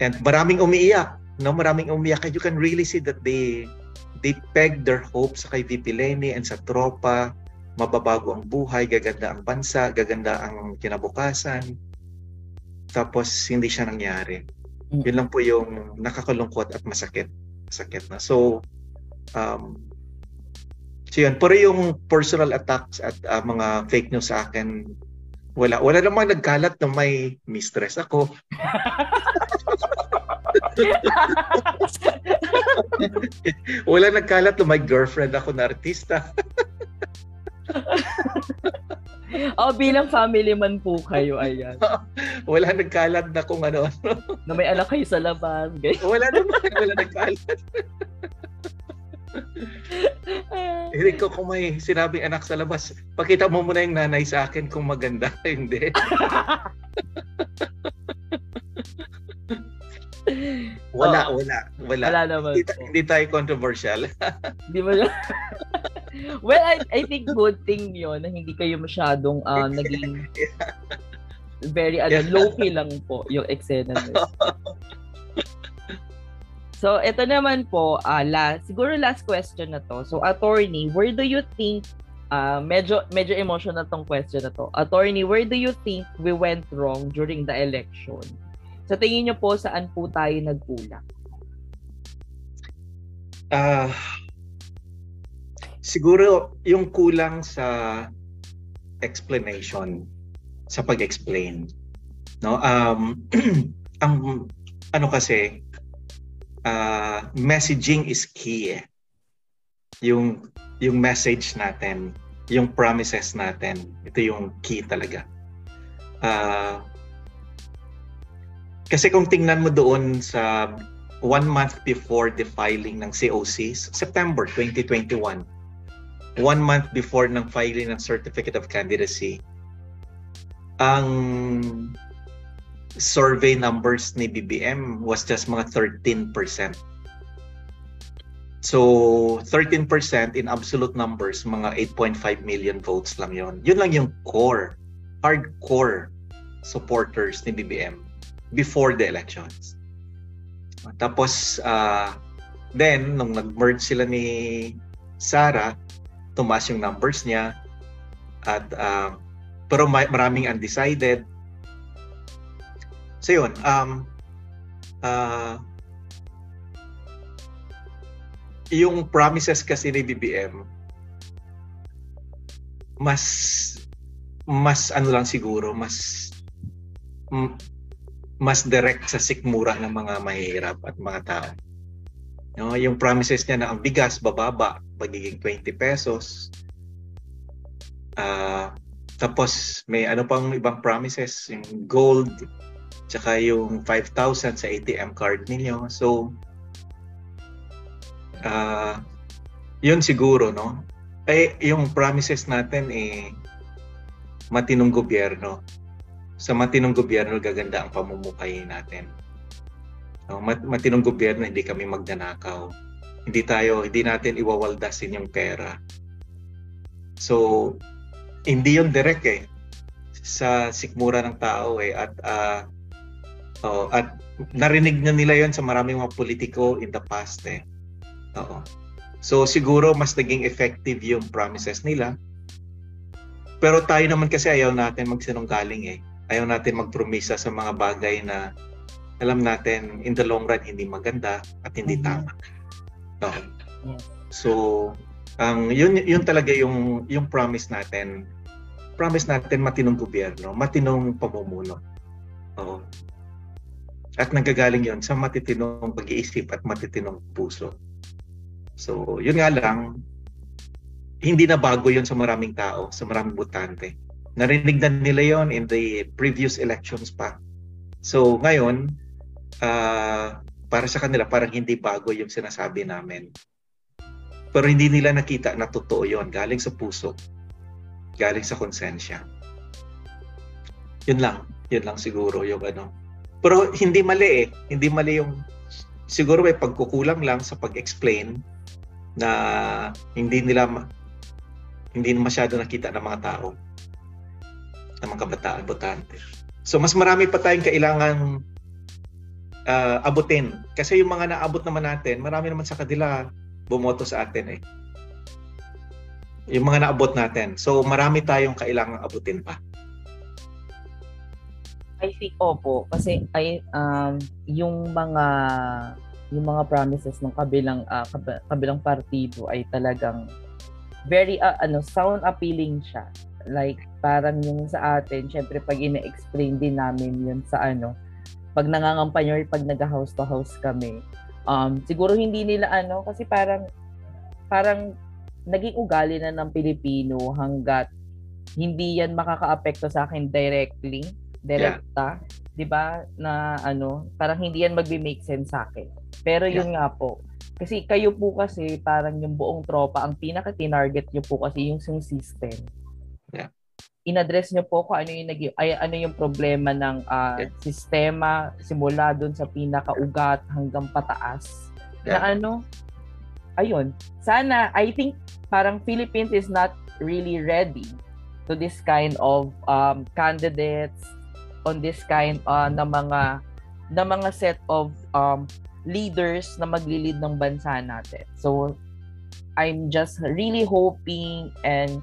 And 0.00 0.12
maraming 0.20 0.60
umiiyak, 0.60 1.40
no? 1.40 1.56
Maraming 1.56 1.88
umiiyak. 1.88 2.28
You 2.28 2.42
can 2.42 2.56
really 2.60 2.84
see 2.84 3.00
that 3.08 3.24
they 3.24 3.64
they 4.20 4.34
peg 4.56 4.84
their 4.84 5.02
hopes 5.12 5.44
sa 5.44 5.52
kay 5.52 5.64
VP 5.64 5.96
Lenny 5.96 6.32
and 6.32 6.44
sa 6.44 6.60
tropa. 6.64 7.32
Mababago 7.76 8.32
ang 8.32 8.44
buhay, 8.48 8.88
gaganda 8.88 9.36
ang 9.36 9.44
bansa, 9.44 9.92
gaganda 9.92 10.40
ang 10.40 10.80
kinabukasan. 10.80 11.76
Tapos 12.88 13.28
hindi 13.52 13.68
siya 13.68 13.84
nangyari. 13.84 14.40
Mm. 14.88 15.02
Yun 15.04 15.16
lang 15.16 15.28
po 15.28 15.44
yung 15.44 15.98
nakakalungkot 16.00 16.72
at 16.72 16.80
masakit. 16.88 17.28
Masakit 17.68 18.08
na. 18.08 18.16
So, 18.16 18.64
um, 19.36 19.76
so 21.12 21.20
yun. 21.20 21.36
Pero 21.36 21.52
yung 21.52 22.00
personal 22.08 22.56
attacks 22.56 23.04
at 23.04 23.16
uh, 23.28 23.44
mga 23.44 23.92
fake 23.92 24.08
news 24.08 24.32
sa 24.32 24.48
akin, 24.48 24.88
wala. 25.52 25.76
Wala 25.80 26.00
namang 26.00 26.32
nagkalat 26.32 26.80
na 26.80 26.88
may 26.88 27.36
mistress 27.44 28.00
ako. 28.00 28.32
Wala 33.90 34.14
nagkalat 34.14 34.58
na 34.58 34.64
may 34.66 34.82
girlfriend 34.82 35.34
ako 35.34 35.52
na 35.52 35.64
artista. 35.70 36.32
oh, 39.60 39.72
bilang 39.74 40.08
family 40.08 40.54
man 40.54 40.80
po 40.80 40.98
kayo, 41.02 41.38
ayan. 41.42 41.76
wala 42.50 42.72
nagkalat 42.72 43.34
na 43.34 43.42
kung 43.42 43.64
ano. 43.66 43.88
na 44.46 44.54
may 44.54 44.66
anak 44.70 44.88
kayo 44.90 45.04
sa 45.04 45.18
labas. 45.18 45.70
Guys. 45.82 46.02
wala 46.02 46.30
naman, 46.30 46.70
wala 46.78 46.94
nagkalat. 46.94 47.58
Hindi 50.96 51.12
ko 51.20 51.28
kung 51.28 51.52
may 51.52 51.76
sinabing 51.76 52.24
anak 52.24 52.40
sa 52.46 52.56
labas, 52.56 52.96
pakita 53.18 53.50
mo 53.50 53.60
muna 53.60 53.84
yung 53.84 53.98
nanay 53.98 54.24
sa 54.24 54.48
akin 54.48 54.70
kung 54.70 54.88
maganda. 54.88 55.28
Hindi. 55.44 55.92
Wala, 60.96 61.30
oh. 61.30 61.38
wala, 61.38 61.70
wala. 61.86 62.06
Wala 62.08 62.22
naman 62.26 62.52
hindi, 62.58 62.66
po. 62.66 62.82
hindi 62.82 63.02
tayo 63.04 63.24
controversial. 63.30 64.00
Hindi 64.66 64.80
mo 64.80 64.90
Well, 66.40 66.64
I, 66.64 66.80
I 66.88 67.00
think 67.04 67.28
good 67.28 67.60
thing 67.68 67.92
yon 67.92 68.24
na 68.24 68.32
hindi 68.32 68.56
kayo 68.56 68.80
masyadong 68.80 69.44
uh, 69.44 69.68
naging 69.68 70.24
very 71.76 72.00
ano, 72.00 72.24
low-key 72.32 72.72
lang 72.72 72.88
po 73.04 73.28
yung 73.28 73.44
eksena 73.52 73.92
nyo. 73.92 74.24
So, 76.76 77.00
ito 77.00 77.24
naman 77.24 77.68
po, 77.72 78.00
uh, 78.04 78.24
last, 78.24 78.68
siguro 78.68 78.96
last 79.00 79.24
question 79.24 79.72
na 79.72 79.80
to. 79.88 80.04
So, 80.04 80.20
attorney, 80.20 80.92
where 80.92 81.08
do 81.12 81.24
you 81.24 81.40
think, 81.56 81.88
uh, 82.28 82.60
medyo, 82.60 83.04
medyo 83.12 83.32
emotional 83.32 83.88
tong 83.88 84.04
question 84.04 84.44
na 84.44 84.52
to. 84.52 84.68
Attorney, 84.76 85.24
where 85.24 85.48
do 85.48 85.56
you 85.56 85.72
think 85.84 86.04
we 86.20 86.36
went 86.36 86.68
wrong 86.68 87.08
during 87.12 87.48
the 87.48 87.56
election? 87.56 88.20
Sa 88.86 88.94
tingin 88.94 89.26
niyo 89.26 89.36
po, 89.38 89.58
saan 89.58 89.90
po 89.90 90.06
tayo 90.06 90.34
nagkulang? 90.38 91.02
Ah, 93.50 93.86
uh, 93.86 93.90
siguro 95.82 96.58
yung 96.66 96.90
kulang 96.90 97.46
sa 97.46 97.66
explanation, 99.06 100.06
sa 100.66 100.82
pag-explain. 100.82 101.70
No? 102.42 102.58
Um, 102.58 103.22
ang 104.04 104.46
ano 104.90 105.06
kasi, 105.10 105.62
uh, 106.66 107.26
messaging 107.38 108.10
is 108.10 108.26
key 108.26 108.78
eh. 108.78 108.84
Yung, 110.02 110.50
yung 110.82 110.98
message 110.98 111.54
natin, 111.54 112.12
yung 112.50 112.70
promises 112.70 113.34
natin, 113.34 113.78
ito 114.02 114.18
yung 114.22 114.54
key 114.62 114.82
talaga. 114.82 115.22
Uh, 116.22 116.82
kasi 118.86 119.10
kung 119.10 119.26
tingnan 119.26 119.66
mo 119.66 119.70
doon 119.70 120.22
sa 120.22 120.70
one 121.18 121.46
month 121.46 121.82
before 121.82 122.30
the 122.30 122.46
filing 122.46 123.02
ng 123.02 123.10
COC, 123.10 123.74
September 123.74 124.46
2021, 124.46 125.42
one 126.38 126.60
month 126.62 126.86
before 126.94 127.26
ng 127.26 127.50
filing 127.50 127.90
ng 127.90 127.98
Certificate 127.98 128.54
of 128.54 128.70
Candidacy, 128.70 129.42
ang 130.78 131.90
survey 132.94 133.58
numbers 133.58 134.14
ni 134.14 134.30
BBM 134.30 135.02
was 135.02 135.26
just 135.26 135.50
mga 135.50 135.66
13%. 135.74 136.30
So, 138.62 139.38
13% 139.46 140.34
in 140.34 140.46
absolute 140.46 140.94
numbers, 140.94 141.42
mga 141.42 141.74
8.5 141.94 142.42
million 142.42 142.78
votes 142.82 143.18
lang 143.18 143.30
yon. 143.34 143.62
Yun 143.62 143.78
lang 143.78 143.90
yung 143.94 144.08
core, 144.26 144.74
hardcore 145.22 146.10
supporters 146.66 147.46
ni 147.46 147.54
BBM 147.54 148.05
before 148.54 148.94
the 148.94 149.06
elections. 149.06 149.74
Tapos, 151.02 151.58
uh, 151.66 152.14
then, 152.76 153.18
nung 153.18 153.34
nag-merge 153.34 153.82
sila 153.82 154.06
ni 154.06 154.76
Sara, 155.18 155.74
tumaas 156.38 156.70
yung 156.70 156.78
numbers 156.78 157.26
niya. 157.26 157.58
At, 158.46 158.70
uh, 158.76 159.18
pero 159.66 159.90
may, 159.90 160.06
maraming 160.06 160.46
undecided 160.46 161.26
So 163.26 163.34
yun, 163.34 163.58
um, 163.66 164.06
uh, 165.02 165.58
yung 168.70 169.10
promises 169.10 169.66
kasi 169.66 169.90
ni 169.90 170.06
BBM, 170.06 170.62
mas 173.02 173.24
mas 174.46 174.94
ano 174.94 175.10
lang 175.10 175.26
siguro, 175.26 175.74
mas 175.74 176.30
mas 178.36 178.68
direct 178.68 179.08
sa 179.08 179.20
sikmura 179.20 179.80
ng 179.80 179.92
mga 179.92 180.14
mahihirap 180.20 180.78
at 180.84 180.96
mga 181.00 181.20
tao. 181.24 181.48
No, 182.56 182.72
yung 182.72 182.96
promises 182.96 183.44
niya 183.44 183.60
na 183.60 183.68
ang 183.72 183.84
bigas 183.84 184.16
bababa, 184.20 184.80
pagiging 184.96 185.40
20 185.40 185.76
pesos. 185.76 186.48
Uh, 188.16 188.72
tapos 189.20 189.84
may 189.88 190.08
ano 190.08 190.24
pang 190.24 190.52
ibang 190.56 190.80
promises, 190.80 191.48
yung 191.52 191.64
gold, 191.84 192.32
tsaka 193.12 193.40
yung 193.40 193.84
5,000 193.84 194.56
sa 194.56 194.66
ATM 194.68 195.12
card 195.12 195.48
ninyo. 195.48 195.88
So, 195.92 196.32
uh, 198.40 199.00
yun 199.84 200.00
siguro, 200.00 200.52
no? 200.52 200.80
Eh, 201.28 201.58
yung 201.60 201.92
promises 201.92 202.48
natin 202.48 202.88
eh, 202.88 203.32
matinong 204.48 204.92
gobyerno. 204.94 205.60
Sa 206.36 206.52
matinong 206.52 206.92
gobyerno, 206.92 207.40
gaganda 207.40 207.84
ang 207.84 207.90
pamumuhay 207.92 208.64
natin. 208.68 209.08
No, 210.28 210.40
mat- 210.42 210.64
matinong 210.64 211.04
gobyerno, 211.04 211.44
hindi 211.48 211.64
kami 211.64 211.88
magnanakaw. 211.88 212.68
Hindi 213.26 213.42
tayo, 213.42 213.82
hindi 213.82 214.04
natin 214.04 214.38
iwawaldasin 214.38 215.16
yung 215.16 215.28
pera. 215.32 215.80
So, 217.16 217.74
hindi 218.46 218.78
yun 218.78 218.94
direct 218.94 219.24
eh 219.26 219.48
sa 220.26 220.70
sikmura 220.70 221.22
ng 221.22 221.38
tao 221.38 221.78
eh 221.82 221.94
at 221.94 222.12
uh, 222.22 222.66
Oo, 223.64 223.88
at 223.88 224.20
narinig 224.52 225.00
na 225.00 225.14
nila 225.14 225.32
yon 225.38 225.54
sa 225.54 225.64
maraming 225.64 225.96
mga 225.96 226.12
politiko 226.12 226.76
in 226.82 226.92
the 226.92 227.00
past 227.08 227.40
eh. 227.48 227.64
Oo. 228.36 228.60
So 229.24 229.48
siguro 229.48 229.96
mas 229.96 230.12
naging 230.12 230.44
effective 230.44 231.00
yung 231.00 231.24
promises 231.32 231.80
nila. 231.86 232.20
Pero 233.56 233.80
tayo 233.88 234.04
naman 234.04 234.28
kasi 234.28 234.52
ayaw 234.52 234.76
natin 234.76 235.08
magsinunggaling 235.08 235.96
eh. 235.96 235.98
Ayaw 236.26 236.44
natin 236.48 236.80
magpromisa 236.80 237.38
sa 237.38 237.50
mga 237.50 237.72
bagay 237.78 238.22
na 238.26 238.50
alam 239.22 239.40
natin 239.40 240.04
in 240.04 240.12
the 240.12 240.26
long 240.26 240.44
run 240.44 240.60
hindi 240.60 240.84
maganda 240.84 241.40
at 241.64 241.72
hindi 241.72 241.96
mm-hmm. 241.96 242.26
tama. 242.26 242.30
No. 243.22 243.30
So 244.28 244.50
ang 245.36 245.72
yun 245.72 246.00
yun 246.00 246.24
talaga 246.24 246.52
yung 246.52 247.06
yung 247.06 247.28
promise 247.28 247.68
natin. 247.72 248.26
Promise 248.96 249.28
natin 249.28 249.60
matinong 249.60 250.00
gobyerno, 250.00 250.56
matinong 250.56 251.20
pamumuno. 251.20 251.80
Oo. 252.56 252.80
At 254.16 254.32
nanggagaling 254.32 254.88
yon 254.88 255.04
sa 255.04 255.12
matitinong 255.12 255.92
pag-iisip 255.92 256.48
at 256.48 256.64
matitinong 256.64 257.20
puso. 257.36 257.76
So, 258.76 259.20
yun 259.20 259.36
nga 259.36 259.52
lang, 259.52 260.00
hindi 261.20 261.44
na 261.44 261.60
bago 261.60 261.92
yon 261.92 262.08
sa 262.08 262.16
maraming 262.16 262.56
tao, 262.56 262.88
sa 262.88 263.04
maraming 263.04 263.36
butante. 263.36 263.96
Narinig 264.36 264.78
na 264.84 264.92
nila 264.92 265.24
yon 265.24 265.48
in 265.48 265.64
the 265.64 266.04
previous 266.20 266.60
elections 266.60 267.08
pa. 267.08 267.40
So, 268.04 268.36
ngayon, 268.36 268.92
uh, 269.64 270.38
para 270.68 270.86
sa 270.86 271.00
kanila, 271.00 271.24
parang 271.24 271.56
hindi 271.56 271.80
bago 271.80 272.12
yung 272.12 272.28
sinasabi 272.28 272.84
namin. 272.84 273.32
Pero 274.52 274.66
hindi 274.68 274.92
nila 274.92 275.16
nakita 275.16 275.56
na 275.56 275.72
totoo 275.72 276.04
yon 276.04 276.28
galing 276.28 276.60
sa 276.60 276.72
puso, 276.76 277.16
galing 278.20 278.44
sa 278.44 278.60
konsensya. 278.60 279.24
Yun 281.08 281.20
lang, 281.24 281.48
yun 281.72 281.88
lang 281.88 281.96
siguro 281.96 282.44
yung 282.44 282.60
ano, 282.60 282.92
pero 283.40 283.72
hindi 283.72 284.00
mali 284.02 284.28
eh. 284.42 284.46
Hindi 284.68 284.88
mali 284.90 285.22
yung 285.22 285.38
siguro 286.10 286.42
may 286.42 286.56
pagkukulang 286.56 287.22
lang 287.22 287.38
sa 287.42 287.54
pag-explain 287.58 288.40
na 289.16 289.30
hindi 290.18 290.42
nila 290.44 290.68
hindi 291.96 292.12
masyado 292.12 292.60
nakita 292.60 292.92
ng 292.92 293.00
mga 293.00 293.20
tao 293.24 293.56
ng 295.06 295.14
mga 295.14 295.22
kabataan 295.22 295.62
botante. 295.62 296.18
So 296.66 296.82
mas 296.82 296.98
marami 296.98 297.30
pa 297.30 297.38
tayong 297.38 297.62
kailangan 297.62 298.42
uh, 299.70 299.98
abutin 300.02 300.66
kasi 300.74 300.98
yung 300.98 301.14
mga 301.14 301.38
naabot 301.38 301.62
naman 301.62 301.86
natin, 301.86 302.18
marami 302.18 302.50
naman 302.50 302.66
sa 302.66 302.74
kanila 302.74 303.30
bumoto 303.70 304.02
sa 304.02 304.26
atin 304.26 304.58
eh. 304.58 304.60
Yung 306.50 306.66
mga 306.66 306.86
naabot 306.86 307.14
natin. 307.14 307.54
So 307.54 307.86
marami 307.86 308.26
tayong 308.26 308.58
kailangan 308.58 309.02
abutin 309.06 309.46
pa. 309.46 309.62
I 311.96 312.12
think 312.20 312.36
opo 312.36 312.84
kasi 312.92 313.24
ay 313.32 313.64
um, 313.72 314.20
yung 314.44 314.92
mga 314.92 315.26
yung 316.28 316.44
mga 316.44 316.68
promises 316.68 317.22
ng 317.24 317.32
kabilang 317.32 317.88
uh, 317.88 318.04
kabilang 318.50 318.82
partido 318.84 319.48
ay 319.48 319.64
talagang 319.72 320.28
very 321.08 321.40
uh, 321.40 321.56
ano 321.62 321.80
sound 321.80 322.20
appealing 322.26 322.84
siya 322.84 323.08
like 323.48 323.80
parang 324.02 324.42
yung 324.42 324.66
sa 324.66 325.00
atin 325.00 325.30
syempre 325.30 325.62
pag 325.62 325.78
ina-explain 325.78 326.58
din 326.58 326.78
namin 326.78 327.22
yun 327.22 327.40
sa 327.46 327.62
ano 327.62 327.94
pag 328.56 328.66
nangangampanya 328.66 329.36
or 329.36 329.44
pag 329.46 329.64
nag-house 329.64 330.12
to 330.16 330.24
house 330.26 330.56
kami 330.60 331.00
um 331.46 331.78
siguro 331.86 332.14
hindi 332.14 332.42
nila 332.42 332.70
ano 332.70 333.06
kasi 333.06 333.22
parang 333.22 333.70
parang 334.50 334.94
naging 335.46 335.78
ugali 335.78 336.18
na 336.18 336.34
ng 336.34 336.50
Pilipino 336.50 337.18
hanggat 337.38 337.90
hindi 338.58 338.98
yan 338.98 339.14
makakaapekto 339.14 339.86
sa 339.86 340.10
akin 340.10 340.30
directly 340.32 341.06
direkta, 341.46 342.18
yeah. 342.18 342.54
'di 342.58 342.66
ba? 342.66 343.06
Na 343.14 343.56
ano, 343.62 344.10
parang 344.18 344.42
hindi 344.42 344.66
yan 344.66 344.74
magbe-make 344.74 345.22
sense 345.22 345.54
sa 345.54 345.70
akin. 345.70 345.86
Pero 346.26 346.50
yun 346.50 346.74
yeah. 346.74 346.90
nga 346.90 346.98
po. 346.98 347.22
Kasi 347.56 347.88
kayo 347.88 348.12
po 348.12 348.36
kasi 348.36 348.76
parang 348.82 349.16
yung 349.22 349.38
buong 349.38 349.64
tropa 349.64 350.04
ang 350.04 350.18
pinaka 350.18 350.52
tinarget 350.52 351.08
niyo 351.14 351.24
po 351.24 351.40
kasi 351.40 351.72
yung 351.72 351.80
yung 351.80 352.04
system. 352.04 352.52
Yeah. 353.34 353.50
inaddress 354.06 354.54
niyo 354.54 354.62
po 354.62 354.86
kung 354.86 355.02
ano 355.02 355.10
yung 355.10 355.28
nag 355.28 355.40
ay, 355.58 355.74
ano 355.74 355.94
yung 355.98 356.14
problema 356.14 356.70
ng 356.70 357.02
uh, 357.10 357.42
sistema 357.58 358.54
simula 358.62 359.10
doon 359.10 359.34
sa 359.34 359.50
pinakaugat 359.50 360.46
hanggang 360.54 360.86
pataas. 360.94 361.74
Yeah. 362.06 362.22
Na 362.22 362.38
ano, 362.38 362.50
ayun. 363.58 363.90
Sana 364.22 364.70
I 364.78 364.94
think 364.94 365.18
parang 365.50 365.82
Philippines 365.82 366.30
is 366.30 366.46
not 366.46 366.78
really 367.02 367.42
ready 367.42 367.90
to 368.46 368.54
this 368.54 368.78
kind 368.86 369.18
of 369.18 369.50
um, 369.66 370.06
candidates 370.14 371.02
on 371.66 371.82
this 371.82 372.06
kind 372.06 372.38
uh, 372.46 372.70
na 372.70 372.86
mga 372.86 373.42
na 373.90 374.02
mga 374.06 374.30
set 374.30 374.58
of 374.70 374.94
um, 375.18 375.50
leaders 375.82 376.54
na 376.62 376.66
maglilid 376.66 377.18
ng 377.18 377.34
bansa 377.42 377.82
natin. 377.82 378.22
So 378.38 378.78
I'm 379.58 379.90
just 379.90 380.22
really 380.22 380.62
hoping 380.62 381.50
and 381.66 381.98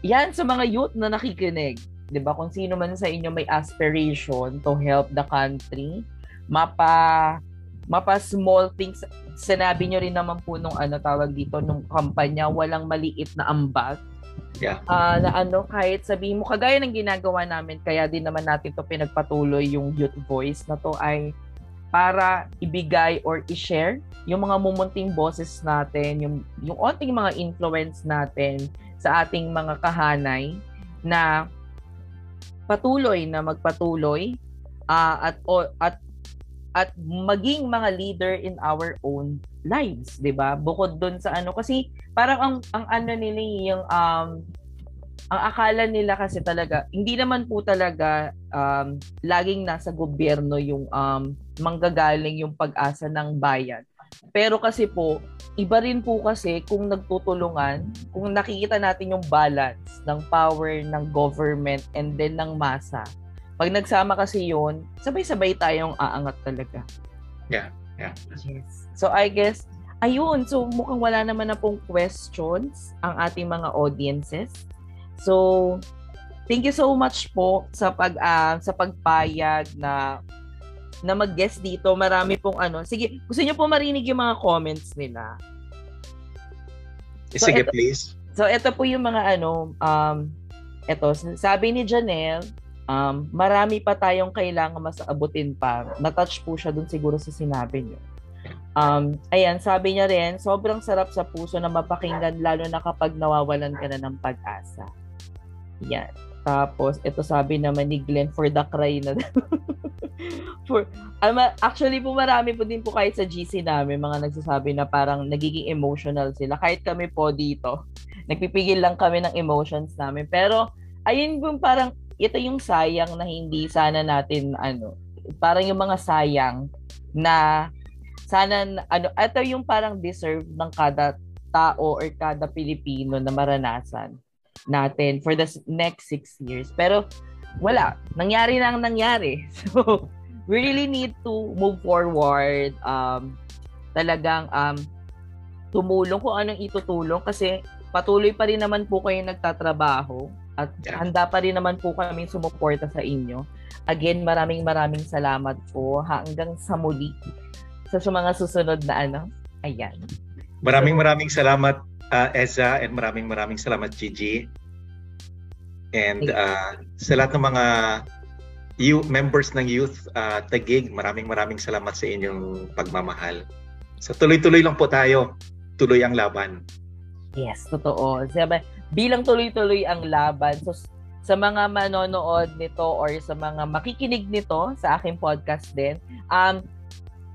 yan 0.00 0.32
sa 0.32 0.44
mga 0.44 0.64
youth 0.68 0.94
na 0.96 1.12
nakikinig, 1.12 1.80
'di 2.08 2.20
ba? 2.20 2.32
Kung 2.32 2.48
sino 2.48 2.74
man 2.74 2.96
sa 2.96 3.06
inyo 3.06 3.28
may 3.28 3.46
aspiration 3.46 4.58
to 4.64 4.72
help 4.80 5.12
the 5.12 5.24
country, 5.28 6.00
mapa 6.48 7.38
mapa 7.86 8.16
small 8.18 8.72
things. 8.74 9.04
Sinabi 9.36 9.88
nyo 9.88 9.98
rin 10.02 10.14
naman 10.14 10.38
po 10.44 10.56
nung 10.60 10.76
ano 10.76 11.00
tawag 11.00 11.32
dito 11.32 11.58
nung 11.58 11.84
kampanya 11.88 12.50
walang 12.50 12.86
maliit 12.88 13.32
na 13.36 13.48
ambag. 13.48 13.96
Yeah. 14.60 14.84
Uh, 14.84 15.16
na 15.24 15.30
ano 15.40 15.64
kahit 15.64 16.04
sabihin 16.04 16.42
mo 16.42 16.44
kagaya 16.44 16.76
ng 16.82 16.92
ginagawa 16.92 17.48
namin 17.48 17.80
kaya 17.80 18.04
din 18.04 18.28
naman 18.28 18.44
natin 18.44 18.76
to 18.76 18.84
pinagpatuloy 18.84 19.64
yung 19.64 19.96
youth 19.96 20.16
voice 20.28 20.68
na 20.68 20.76
to 20.76 20.92
ay 21.00 21.32
para 21.88 22.50
ibigay 22.60 23.24
or 23.24 23.40
i-share 23.48 23.98
yung 24.28 24.44
mga 24.44 24.56
mumunting 24.60 25.10
boses 25.16 25.64
natin, 25.64 26.20
yung 26.20 26.34
yung 26.60 26.76
onting 26.76 27.12
mga 27.12 27.36
influence 27.40 28.04
natin 28.04 28.68
sa 29.00 29.24
ating 29.24 29.48
mga 29.48 29.80
kahanay 29.80 30.52
na 31.00 31.48
patuloy 32.68 33.24
na 33.24 33.40
magpatuloy 33.40 34.36
uh, 34.86 35.32
at 35.32 35.36
at 35.80 35.96
at 36.70 36.94
maging 37.02 37.66
mga 37.66 37.88
leader 37.98 38.32
in 38.38 38.54
our 38.62 38.94
own 39.02 39.42
lives, 39.66 40.20
'di 40.22 40.30
ba? 40.30 40.54
Bukod 40.54 41.02
doon 41.02 41.18
sa 41.18 41.34
ano 41.34 41.50
kasi 41.50 41.90
parang 42.14 42.38
ang 42.38 42.56
ang 42.70 42.84
ano 42.86 43.12
nila 43.16 43.42
yung 43.42 43.84
um 43.90 44.28
ang 45.30 45.40
akala 45.46 45.86
nila 45.86 46.18
kasi 46.18 46.42
talaga 46.42 46.90
hindi 46.90 47.14
naman 47.14 47.46
po 47.46 47.62
talaga 47.62 48.34
um 48.50 48.98
laging 49.22 49.62
nasa 49.62 49.90
gobyerno 49.94 50.58
yung 50.58 50.86
um 50.90 51.34
manggagaling 51.58 52.42
yung 52.42 52.54
pag-asa 52.54 53.10
ng 53.10 53.38
bayan. 53.38 53.82
Pero 54.30 54.60
kasi 54.60 54.86
po 54.86 55.18
iba 55.58 55.82
rin 55.82 56.00
po 56.00 56.22
kasi 56.22 56.62
kung 56.64 56.88
nagtutulungan, 56.88 57.84
kung 58.14 58.32
nakikita 58.32 58.78
natin 58.78 59.18
yung 59.18 59.24
balance 59.28 60.00
ng 60.06 60.22
power 60.30 60.80
ng 60.80 61.10
government 61.10 61.82
and 61.92 62.14
then 62.14 62.38
ng 62.38 62.54
masa. 62.56 63.02
Pag 63.60 63.74
nagsama 63.74 64.16
kasi 64.16 64.48
yun, 64.48 64.88
sabay-sabay 65.04 65.52
tayong 65.58 65.92
aangat 66.00 66.36
talaga. 66.46 66.80
Yeah, 67.52 67.68
yeah. 68.00 68.16
Yes. 68.40 68.88
So 68.96 69.12
I 69.12 69.28
guess, 69.28 69.68
ayun, 70.00 70.48
so 70.48 70.64
mukhang 70.72 71.02
wala 71.02 71.20
naman 71.26 71.52
na 71.52 71.58
pong 71.58 71.76
questions 71.84 72.96
ang 73.04 73.20
ating 73.20 73.50
mga 73.50 73.68
audiences. 73.76 74.48
So, 75.20 75.76
thank 76.48 76.64
you 76.64 76.72
so 76.72 76.96
much 76.96 77.28
po 77.36 77.68
sa 77.76 77.92
pag 77.92 78.16
uh, 78.16 78.56
sa 78.64 78.72
pagpayag 78.72 79.76
na 79.76 80.24
na 81.00 81.16
mag-guest 81.16 81.64
dito. 81.64 81.92
Marami 81.96 82.36
pong 82.36 82.60
ano. 82.60 82.84
Sige, 82.84 83.20
gusto 83.24 83.40
niyo 83.40 83.56
po 83.56 83.64
marinig 83.66 84.04
yung 84.08 84.20
mga 84.20 84.36
comments 84.40 84.92
nila. 84.96 85.36
So, 87.34 87.46
Sige, 87.46 87.62
eto, 87.62 87.72
please. 87.72 88.18
So, 88.34 88.46
ito 88.46 88.70
po 88.74 88.82
yung 88.86 89.06
mga 89.06 89.38
ano, 89.38 89.74
um, 89.78 90.18
ito, 90.90 91.06
sabi 91.38 91.70
ni 91.70 91.86
Janelle, 91.86 92.42
um, 92.90 93.30
marami 93.30 93.78
pa 93.78 93.94
tayong 93.94 94.34
kailangan 94.34 94.82
mas 94.82 94.98
abutin 95.06 95.54
pa. 95.54 95.94
Na-touch 96.02 96.42
po 96.42 96.58
siya 96.58 96.74
dun 96.74 96.90
siguro 96.90 97.18
sa 97.18 97.30
sinabi 97.30 97.86
niyo. 97.86 98.00
Um, 98.74 99.18
ayan, 99.34 99.58
sabi 99.58 99.98
niya 99.98 100.06
rin, 100.06 100.38
sobrang 100.38 100.78
sarap 100.78 101.10
sa 101.10 101.26
puso 101.26 101.58
na 101.58 101.70
mapakinggan 101.70 102.38
lalo 102.38 102.66
na 102.70 102.78
kapag 102.78 103.14
nawawalan 103.18 103.74
ka 103.74 103.86
na 103.90 103.98
ng 103.98 104.16
pag-asa. 104.22 104.86
Yan. 105.86 106.29
Tapos, 106.40 106.96
ito 107.04 107.20
sabi 107.20 107.60
naman 107.60 107.92
ni 107.92 108.00
Glenn, 108.00 108.32
for 108.32 108.48
the 108.48 108.64
cry 108.72 109.00
na. 109.04 109.12
for, 110.68 110.88
um, 111.20 111.36
actually 111.60 112.00
po 112.00 112.16
marami 112.16 112.56
po 112.56 112.64
din 112.64 112.80
po 112.80 112.96
kahit 112.96 113.16
sa 113.16 113.28
GC 113.28 113.60
namin, 113.64 114.00
mga 114.00 114.28
nagsasabi 114.28 114.72
na 114.72 114.88
parang 114.88 115.28
nagiging 115.28 115.68
emotional 115.68 116.32
sila. 116.32 116.56
Kahit 116.56 116.80
kami 116.80 117.12
po 117.12 117.28
dito, 117.28 117.84
nagpipigil 118.28 118.80
lang 118.80 118.96
kami 118.96 119.20
ng 119.20 119.36
emotions 119.36 119.92
namin. 120.00 120.24
Pero, 120.28 120.72
ayun 121.04 121.40
po 121.44 121.52
parang, 121.60 121.92
ito 122.20 122.36
yung 122.36 122.60
sayang 122.60 123.16
na 123.16 123.24
hindi 123.24 123.68
sana 123.68 124.00
natin, 124.00 124.56
ano, 124.56 124.96
parang 125.40 125.64
yung 125.64 125.80
mga 125.80 125.96
sayang 126.00 126.68
na 127.12 127.68
sana, 128.24 128.84
ano, 128.88 129.08
ito 129.12 129.40
yung 129.44 129.64
parang 129.64 130.00
deserve 130.00 130.44
ng 130.48 130.70
kada 130.72 131.16
tao 131.50 131.98
or 131.98 132.06
kada 132.14 132.46
Pilipino 132.46 133.18
na 133.18 133.34
maranasan 133.34 134.14
natin 134.68 135.22
for 135.24 135.32
the 135.32 135.46
next 135.68 136.10
six 136.10 136.36
years. 136.42 136.72
Pero 136.74 137.06
wala. 137.58 137.96
Nangyari 138.14 138.60
na 138.60 138.74
ang 138.74 138.84
nangyari. 138.84 139.46
So, 139.70 140.10
we 140.50 140.58
really 140.62 140.90
need 140.90 141.14
to 141.22 141.54
move 141.54 141.78
forward. 141.82 142.74
Um, 142.82 143.38
talagang 143.94 144.50
um, 144.50 144.78
tumulong 145.70 146.18
kung 146.18 146.34
anong 146.34 146.58
itutulong 146.58 147.22
kasi 147.22 147.62
patuloy 147.94 148.34
pa 148.34 148.46
rin 148.46 148.62
naman 148.62 148.86
po 148.86 149.02
kayo 149.02 149.22
nagtatrabaho 149.22 150.30
at 150.58 150.70
handa 150.90 151.26
pa 151.26 151.42
rin 151.42 151.58
naman 151.58 151.78
po 151.78 151.94
kami 151.94 152.26
sumuporta 152.26 152.90
sa 152.90 153.02
inyo. 153.02 153.46
Again, 153.86 154.22
maraming 154.22 154.62
maraming 154.62 155.02
salamat 155.02 155.56
po 155.74 156.02
hanggang 156.04 156.54
sa 156.58 156.74
muli 156.78 157.10
sa 157.90 157.98
mga 157.98 158.30
susunod 158.38 158.80
na 158.86 158.94
ano. 159.06 159.20
Ayan. 159.66 159.98
Maraming 160.62 160.94
maraming 160.94 161.32
salamat 161.32 161.80
uh, 162.10 162.28
Eza, 162.34 162.82
and 162.82 162.92
maraming 162.94 163.26
maraming 163.26 163.58
salamat, 163.58 163.94
Gigi. 163.94 164.46
And 165.90 166.30
uh, 166.30 166.78
sa 167.02 167.18
lahat 167.18 167.34
ng 167.34 167.44
mga 167.50 167.64
you, 168.78 169.02
members 169.10 169.50
ng 169.58 169.66
Youth 169.66 170.06
uh, 170.14 170.40
Tagig, 170.46 170.90
maraming 170.94 171.26
maraming 171.26 171.58
salamat 171.58 171.92
sa 171.92 172.06
inyong 172.06 172.70
pagmamahal. 172.78 173.42
So 173.98 174.14
tuloy-tuloy 174.14 174.62
lang 174.62 174.78
po 174.78 174.86
tayo. 174.86 175.34
Tuloy 175.76 176.00
ang 176.06 176.14
laban. 176.14 176.62
Yes, 177.34 177.66
totoo. 177.68 178.26
Sabi, 178.30 178.62
bilang 178.94 179.22
tuloy-tuloy 179.22 179.86
ang 179.86 180.06
laban, 180.06 180.56
so 180.62 180.74
sa 181.20 181.36
mga 181.36 181.68
manonood 181.68 182.56
nito 182.56 182.82
or 182.82 183.12
sa 183.20 183.36
mga 183.36 183.68
makikinig 183.68 184.24
nito 184.26 184.72
sa 184.80 184.96
aking 184.98 185.20
podcast 185.20 185.70
din, 185.76 186.00
um, 186.32 186.64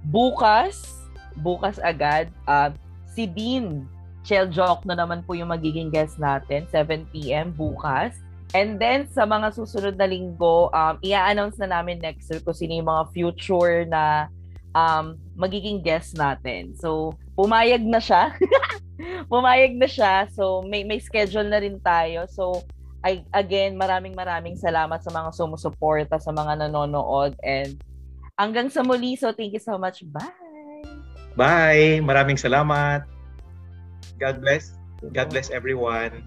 bukas, 0.10 1.06
bukas 1.40 1.78
agad, 1.80 2.34
uh, 2.50 2.74
si 3.14 3.30
Dean 3.30 3.86
Chel 4.26 4.50
Joke 4.50 4.84
na 4.90 4.98
naman 4.98 5.22
po 5.22 5.38
yung 5.38 5.54
magiging 5.54 5.94
guest 5.94 6.18
natin, 6.18 6.66
7pm 6.74 7.54
bukas. 7.54 8.18
And 8.58 8.82
then, 8.82 9.06
sa 9.06 9.30
mga 9.30 9.54
susunod 9.54 9.96
na 10.02 10.10
linggo, 10.10 10.74
um, 10.74 10.98
i-announce 11.06 11.62
na 11.62 11.70
namin 11.70 12.02
next 12.02 12.28
week 12.34 12.42
kung 12.42 12.58
sino 12.58 12.74
yung 12.74 12.90
mga 12.90 13.04
future 13.14 13.86
na 13.86 14.32
um, 14.74 15.16
magiging 15.38 15.86
guest 15.86 16.18
natin. 16.18 16.74
So, 16.74 17.14
pumayag 17.38 17.86
na 17.86 18.02
siya. 18.02 18.34
pumayag 19.32 19.78
na 19.78 19.86
siya. 19.86 20.26
So, 20.34 20.66
may, 20.66 20.82
may 20.82 20.98
schedule 20.98 21.46
na 21.46 21.62
rin 21.62 21.78
tayo. 21.84 22.26
So, 22.32 22.66
I, 23.06 23.22
again, 23.38 23.78
maraming 23.78 24.18
maraming 24.18 24.58
salamat 24.58 25.06
sa 25.06 25.14
mga 25.14 25.30
sumusuporta, 25.38 26.18
sa 26.18 26.34
mga 26.34 26.66
nanonood. 26.66 27.38
And 27.46 27.78
hanggang 28.40 28.74
sa 28.74 28.82
muli. 28.82 29.16
So, 29.20 29.32
thank 29.36 29.54
you 29.54 29.64
so 29.64 29.78
much. 29.78 30.02
Bye! 30.10 30.90
Bye! 31.36 32.00
Maraming 32.02 32.40
salamat! 32.40 33.15
God 34.20 34.42
bless. 34.42 34.74
God 35.14 35.30
bless 35.30 35.50
everyone. 35.50 36.24